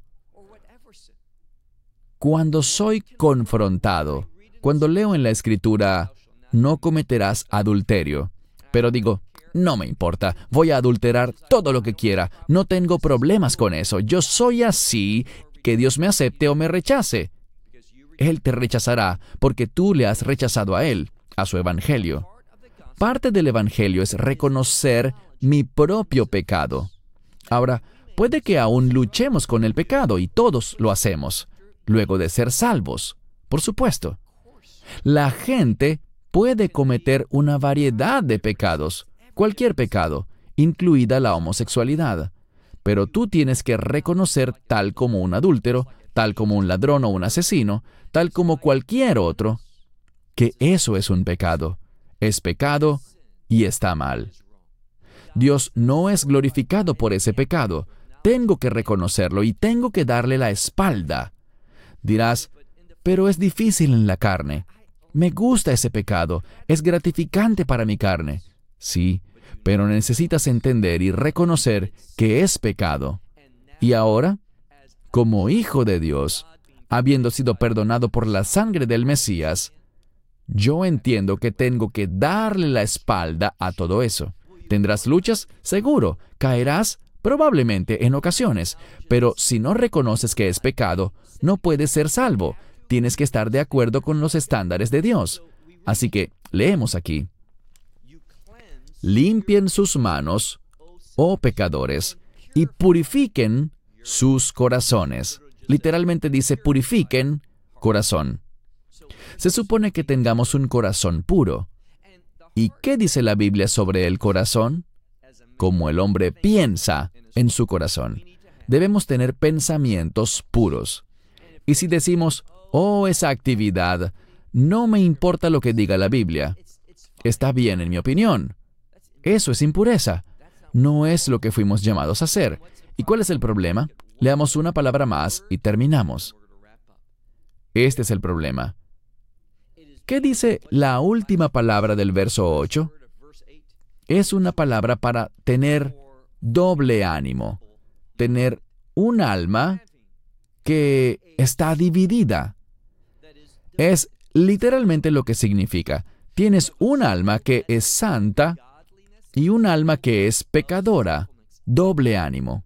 Cuando 2.17 2.63
soy 2.63 3.01
confrontado, 3.01 4.29
cuando 4.61 4.87
leo 4.87 5.13
en 5.13 5.23
la 5.23 5.29
escritura, 5.29 6.13
no 6.53 6.77
cometerás 6.77 7.45
adulterio, 7.49 8.31
pero 8.71 8.91
digo, 8.91 9.21
no 9.55 9.77
me 9.77 9.87
importa, 9.87 10.35
voy 10.49 10.71
a 10.71 10.77
adulterar 10.77 11.33
todo 11.49 11.71
lo 11.71 11.81
que 11.81 11.93
quiera, 11.93 12.29
no 12.49 12.65
tengo 12.65 12.99
problemas 12.99 13.55
con 13.55 13.73
eso, 13.73 14.01
yo 14.01 14.21
soy 14.21 14.63
así, 14.63 15.25
que 15.63 15.77
Dios 15.77 15.97
me 15.97 16.07
acepte 16.07 16.49
o 16.49 16.55
me 16.55 16.67
rechace. 16.67 17.31
Él 18.17 18.41
te 18.41 18.51
rechazará 18.51 19.19
porque 19.39 19.65
tú 19.65 19.93
le 19.93 20.07
has 20.07 20.23
rechazado 20.23 20.75
a 20.75 20.85
Él, 20.85 21.09
a 21.37 21.45
su 21.45 21.57
Evangelio. 21.57 22.27
Parte 22.99 23.31
del 23.31 23.47
Evangelio 23.47 24.03
es 24.03 24.13
reconocer 24.13 25.13
mi 25.39 25.63
propio 25.63 26.25
pecado. 26.25 26.89
Ahora, 27.49 27.81
puede 28.17 28.41
que 28.41 28.59
aún 28.59 28.89
luchemos 28.89 29.47
con 29.47 29.63
el 29.63 29.73
pecado 29.73 30.19
y 30.19 30.27
todos 30.27 30.75
lo 30.79 30.91
hacemos, 30.91 31.47
luego 31.85 32.17
de 32.17 32.27
ser 32.27 32.51
salvos, 32.51 33.15
por 33.47 33.61
supuesto. 33.61 34.19
La 35.03 35.31
gente 35.31 36.01
puede 36.31 36.67
cometer 36.69 37.25
una 37.29 37.57
variedad 37.57 38.21
de 38.21 38.39
pecados, 38.39 39.07
cualquier 39.35 39.75
pecado, 39.75 40.27
incluida 40.55 41.19
la 41.19 41.35
homosexualidad. 41.35 42.31
Pero 42.81 43.05
tú 43.05 43.27
tienes 43.27 43.61
que 43.61 43.77
reconocer 43.77 44.53
tal 44.67 44.95
como 44.95 45.21
un 45.21 45.35
adúltero, 45.35 45.87
tal 46.13 46.33
como 46.33 46.55
un 46.55 46.67
ladrón 46.67 47.03
o 47.03 47.09
un 47.09 47.23
asesino, 47.23 47.83
tal 48.11 48.31
como 48.31 48.57
cualquier 48.57 49.19
otro, 49.19 49.59
que 50.33 50.53
eso 50.59 50.97
es 50.97 51.09
un 51.11 51.23
pecado. 51.23 51.77
Es 52.19 52.41
pecado 52.41 53.01
y 53.47 53.65
está 53.65 53.93
mal. 53.93 54.31
Dios 55.35 55.71
no 55.75 56.09
es 56.09 56.25
glorificado 56.25 56.95
por 56.95 57.13
ese 57.13 57.33
pecado. 57.33 57.87
Tengo 58.23 58.57
que 58.57 58.69
reconocerlo 58.69 59.43
y 59.43 59.53
tengo 59.53 59.91
que 59.91 60.05
darle 60.05 60.37
la 60.37 60.49
espalda. 60.49 61.33
Dirás, 62.01 62.49
pero 63.03 63.27
es 63.29 63.37
difícil 63.37 63.93
en 63.93 64.07
la 64.07 64.17
carne. 64.17 64.65
Me 65.11 65.29
gusta 65.29 65.71
ese 65.71 65.89
pecado. 65.89 66.43
Es 66.67 66.81
gratificante 66.81 67.65
para 67.65 67.85
mi 67.85 67.97
carne. 67.97 68.41
Sí, 68.77 69.21
pero 69.63 69.87
necesitas 69.87 70.47
entender 70.47 71.01
y 71.01 71.11
reconocer 71.11 71.93
que 72.15 72.41
es 72.41 72.59
pecado. 72.59 73.21
Y 73.79 73.93
ahora, 73.93 74.37
como 75.11 75.49
hijo 75.49 75.85
de 75.85 75.99
Dios, 75.99 76.45
habiendo 76.89 77.31
sido 77.31 77.55
perdonado 77.55 78.09
por 78.09 78.27
la 78.27 78.43
sangre 78.43 78.85
del 78.85 79.05
Mesías, 79.05 79.71
Yo 80.47 80.85
entiendo 80.85 81.37
que 81.37 81.51
tengo 81.51 81.89
que 81.89 82.07
darle 82.07 82.67
la 82.67 82.83
espalda 82.83 83.55
a 83.59 83.71
todo 83.71 84.03
eso. 84.03 84.33
¿Tendrás 84.69 85.07
luchas? 85.07 85.47
Seguro. 85.61 86.19
¿Caerás? 86.37 86.99
Probablemente 87.21 88.05
en 88.05 88.13
ocasiones. 88.13 88.77
Pero 89.09 89.33
si 89.37 89.59
no 89.59 89.73
reconoces 89.73 90.35
que 90.35 90.47
es 90.47 90.59
pecado, 90.59 91.13
no 91.41 91.57
puedes 91.57 91.91
ser 91.91 92.09
salvo. 92.09 92.55
Tienes 92.87 93.15
que 93.15 93.23
estar 93.23 93.49
de 93.49 93.59
acuerdo 93.59 94.01
con 94.01 94.21
los 94.21 94.35
estándares 94.35 94.91
de 94.91 95.01
Dios. 95.01 95.41
Así 95.85 96.09
que 96.09 96.31
leemos 96.51 96.93
aquí. 96.93 97.27
Limpien 99.01 99.69
sus 99.69 99.97
manos, 99.97 100.59
oh 101.15 101.37
pecadores, 101.37 102.17
y 102.53 102.67
purifiquen 102.67 103.71
sus 104.03 104.53
corazones. 104.53 105.41
Literalmente 105.67 106.29
dice 106.29 106.57
purifiquen 106.57 107.41
corazón. 107.73 108.41
Se 109.37 109.49
supone 109.49 109.91
que 109.91 110.03
tengamos 110.03 110.55
un 110.55 110.67
corazón 110.67 111.23
puro. 111.23 111.69
¿Y 112.53 112.71
qué 112.81 112.97
dice 112.97 113.21
la 113.21 113.35
Biblia 113.35 113.67
sobre 113.67 114.07
el 114.07 114.17
corazón? 114.17 114.85
Como 115.57 115.89
el 115.89 115.99
hombre 115.99 116.31
piensa 116.31 117.11
en 117.35 117.49
su 117.49 117.67
corazón. 117.67 118.23
Debemos 118.67 119.05
tener 119.05 119.33
pensamientos 119.33 120.43
puros. 120.49 121.05
Y 121.65 121.75
si 121.75 121.87
decimos, 121.87 122.45
oh, 122.71 123.07
esa 123.07 123.29
actividad, 123.29 124.13
no 124.51 124.87
me 124.87 125.01
importa 125.01 125.49
lo 125.49 125.59
que 125.59 125.73
diga 125.73 125.97
la 125.97 126.07
Biblia, 126.07 126.57
está 127.23 127.51
bien 127.51 127.81
en 127.81 127.89
mi 127.89 127.97
opinión. 127.97 128.55
Eso 129.25 129.51
es 129.51 129.61
impureza. 129.63 130.23
No 130.71 131.07
es 131.07 131.27
lo 131.27 131.39
que 131.39 131.51
fuimos 131.51 131.81
llamados 131.81 132.21
a 132.21 132.25
hacer. 132.25 132.61
¿Y 132.95 133.03
cuál 133.03 133.21
es 133.21 133.29
el 133.31 133.39
problema? 133.39 133.89
Leamos 134.19 134.55
una 134.55 134.71
palabra 134.71 135.05
más 135.05 135.43
y 135.49 135.57
terminamos. 135.57 136.35
Este 137.73 138.03
es 138.03 138.11
el 138.11 138.21
problema. 138.21 138.75
¿Qué 140.05 140.21
dice 140.21 140.61
la 140.69 140.99
última 140.99 141.49
palabra 141.49 141.95
del 141.95 142.11
verso 142.11 142.55
8? 142.55 142.91
Es 144.07 144.31
una 144.31 144.51
palabra 144.51 144.95
para 144.95 145.31
tener 145.43 145.97
doble 146.39 147.03
ánimo, 147.03 147.59
tener 148.15 148.61
un 148.93 149.21
alma 149.21 149.81
que 150.63 151.19
está 151.37 151.73
dividida. 151.75 152.55
Es 153.73 154.09
literalmente 154.33 155.09
lo 155.09 155.23
que 155.23 155.33
significa. 155.33 156.05
Tienes 156.35 156.71
un 156.77 157.01
alma 157.01 157.39
que 157.39 157.65
es 157.67 157.85
santa 157.85 158.55
y 159.35 159.49
un 159.49 159.65
alma 159.65 159.97
que 159.97 160.27
es 160.27 160.43
pecadora, 160.43 161.29
doble 161.65 162.17
ánimo. 162.17 162.63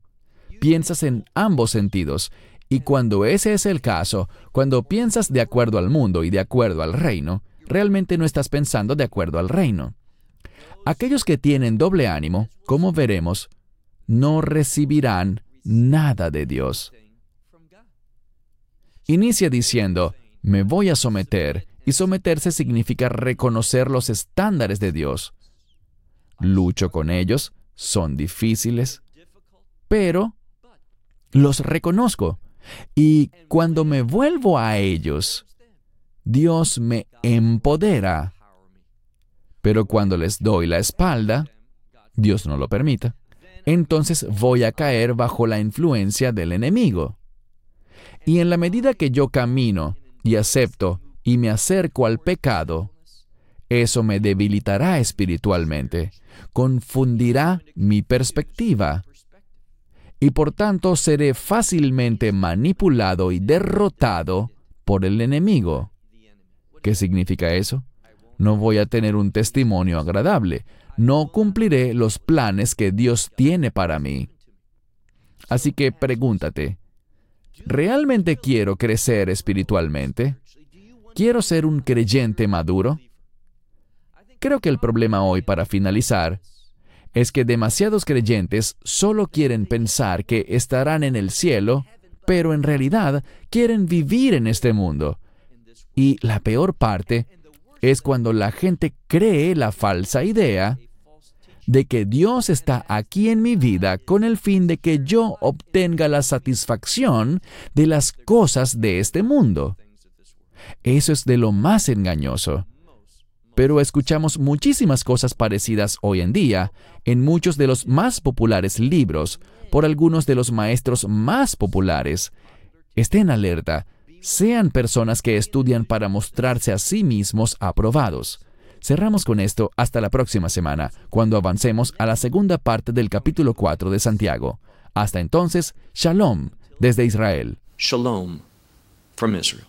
Piensas 0.61 1.03
en 1.03 1.25
ambos 1.33 1.71
sentidos 1.71 2.31
y 2.69 2.81
cuando 2.81 3.25
ese 3.25 3.53
es 3.53 3.65
el 3.65 3.81
caso, 3.81 4.29
cuando 4.51 4.83
piensas 4.83 5.33
de 5.33 5.41
acuerdo 5.41 5.79
al 5.79 5.89
mundo 5.89 6.23
y 6.23 6.29
de 6.29 6.39
acuerdo 6.39 6.83
al 6.83 6.93
reino, 6.93 7.43
realmente 7.65 8.17
no 8.17 8.25
estás 8.25 8.47
pensando 8.47 8.95
de 8.95 9.03
acuerdo 9.03 9.39
al 9.39 9.49
reino. 9.49 9.95
Aquellos 10.85 11.25
que 11.25 11.39
tienen 11.39 11.79
doble 11.79 12.07
ánimo, 12.07 12.49
como 12.65 12.91
veremos, 12.91 13.49
no 14.05 14.41
recibirán 14.41 15.41
nada 15.63 16.29
de 16.29 16.45
Dios. 16.45 16.93
Inicia 19.07 19.49
diciendo, 19.49 20.13
me 20.43 20.61
voy 20.61 20.89
a 20.89 20.95
someter, 20.95 21.67
y 21.85 21.93
someterse 21.93 22.51
significa 22.51 23.09
reconocer 23.09 23.89
los 23.89 24.11
estándares 24.11 24.79
de 24.79 24.91
Dios. 24.91 25.33
Lucho 26.39 26.89
con 26.89 27.09
ellos, 27.09 27.53
son 27.75 28.17
difíciles, 28.17 29.01
pero 29.87 30.35
los 31.31 31.59
reconozco 31.59 32.39
y 32.95 33.31
cuando 33.47 33.85
me 33.85 34.01
vuelvo 34.01 34.57
a 34.57 34.77
ellos, 34.77 35.45
Dios 36.23 36.79
me 36.79 37.07
empodera. 37.23 38.33
Pero 39.61 39.85
cuando 39.85 40.17
les 40.17 40.39
doy 40.39 40.67
la 40.67 40.77
espalda, 40.77 41.45
Dios 42.15 42.45
no 42.45 42.57
lo 42.57 42.67
permita, 42.67 43.15
entonces 43.65 44.25
voy 44.39 44.63
a 44.63 44.71
caer 44.71 45.13
bajo 45.13 45.47
la 45.47 45.59
influencia 45.59 46.31
del 46.31 46.51
enemigo. 46.51 47.17
Y 48.25 48.39
en 48.39 48.49
la 48.49 48.57
medida 48.57 48.93
que 48.93 49.11
yo 49.11 49.29
camino 49.29 49.95
y 50.23 50.35
acepto 50.35 51.01
y 51.23 51.37
me 51.37 51.49
acerco 51.49 52.05
al 52.05 52.19
pecado, 52.19 52.91
eso 53.69 54.01
me 54.01 54.19
debilitará 54.19 54.99
espiritualmente, 54.99 56.11
confundirá 56.53 57.61
mi 57.75 58.01
perspectiva 58.01 59.03
y 60.19 60.31
por 60.31 60.51
tanto 60.51 60.95
seré 60.95 61.33
fácilmente 61.33 62.31
manipulado 62.31 63.31
y 63.31 63.39
derrotado 63.39 64.51
por 64.83 65.05
el 65.05 65.21
enemigo. 65.21 65.91
¿Qué 66.81 66.95
significa 66.95 67.53
eso? 67.53 67.83
No 68.37 68.57
voy 68.57 68.79
a 68.79 68.85
tener 68.85 69.15
un 69.15 69.31
testimonio 69.31 69.99
agradable, 69.99 70.65
no 70.97 71.27
cumpliré 71.31 71.93
los 71.93 72.19
planes 72.19 72.75
que 72.75 72.91
Dios 72.91 73.31
tiene 73.35 73.71
para 73.71 73.99
mí. 73.99 74.29
Así 75.47 75.71
que 75.73 75.91
pregúntate, 75.91 76.77
¿realmente 77.65 78.37
quiero 78.37 78.77
crecer 78.77 79.29
espiritualmente? 79.29 80.37
¿Quiero 81.15 81.41
ser 81.41 81.65
un 81.65 81.81
creyente 81.81 82.47
maduro? 82.47 82.99
Creo 84.39 84.61
que 84.61 84.69
el 84.69 84.79
problema 84.79 85.21
hoy, 85.23 85.41
para 85.41 85.65
finalizar, 85.65 86.39
es 87.13 87.31
que 87.31 87.43
demasiados 87.43 88.05
creyentes 88.05 88.77
solo 88.83 89.27
quieren 89.27 89.65
pensar 89.65 90.25
que 90.25 90.45
estarán 90.49 91.03
en 91.03 91.15
el 91.15 91.29
cielo, 91.29 91.85
pero 92.25 92.53
en 92.53 92.63
realidad 92.63 93.23
quieren 93.49 93.85
vivir 93.85 94.33
en 94.33 94.47
este 94.47 94.71
mundo. 94.71 95.19
Y 95.93 96.17
la 96.25 96.39
peor 96.39 96.73
parte 96.73 97.27
es 97.81 98.01
cuando 98.01 98.31
la 98.31 98.51
gente 98.51 98.93
cree 99.07 99.55
la 99.55 99.71
falsa 99.71 100.23
idea 100.23 100.77
de 101.65 101.85
que 101.85 102.05
Dios 102.05 102.49
está 102.49 102.85
aquí 102.87 103.29
en 103.29 103.41
mi 103.41 103.55
vida 103.55 103.97
con 103.97 104.23
el 104.23 104.37
fin 104.37 104.67
de 104.67 104.77
que 104.77 105.01
yo 105.03 105.37
obtenga 105.41 106.07
la 106.07 106.23
satisfacción 106.23 107.41
de 107.73 107.87
las 107.87 108.13
cosas 108.13 108.79
de 108.79 108.99
este 108.99 109.21
mundo. 109.21 109.75
Eso 110.83 111.11
es 111.11 111.25
de 111.25 111.37
lo 111.37 111.51
más 111.51 111.89
engañoso 111.89 112.65
pero 113.59 113.81
escuchamos 113.81 114.39
muchísimas 114.39 115.03
cosas 115.03 115.33
parecidas 115.33 115.97
hoy 116.01 116.21
en 116.21 116.31
día 116.31 116.71
en 117.03 117.21
muchos 117.21 117.57
de 117.57 117.67
los 117.67 117.87
más 117.87 118.21
populares 118.21 118.79
libros 118.79 119.41
por 119.69 119.83
algunos 119.83 120.25
de 120.25 120.33
los 120.33 120.53
maestros 120.53 121.05
más 121.09 121.57
populares. 121.57 122.31
Estén 122.95 123.29
alerta, 123.29 123.85
sean 124.21 124.69
personas 124.69 125.21
que 125.21 125.35
estudian 125.35 125.83
para 125.83 126.07
mostrarse 126.07 126.71
a 126.71 126.77
sí 126.77 127.03
mismos 127.03 127.57
aprobados. 127.59 128.39
Cerramos 128.81 129.25
con 129.25 129.41
esto 129.41 129.71
hasta 129.75 129.99
la 129.99 130.09
próxima 130.09 130.47
semana, 130.47 130.93
cuando 131.09 131.35
avancemos 131.35 131.93
a 131.97 132.05
la 132.05 132.15
segunda 132.15 132.59
parte 132.59 132.93
del 132.93 133.09
capítulo 133.09 133.53
4 133.55 133.89
de 133.89 133.99
Santiago. 133.99 134.61
Hasta 134.93 135.19
entonces, 135.19 135.75
Shalom 135.93 136.51
desde 136.79 137.03
Israel. 137.03 137.59
Shalom 137.77 138.39
from 139.17 139.35
Israel. 139.35 139.68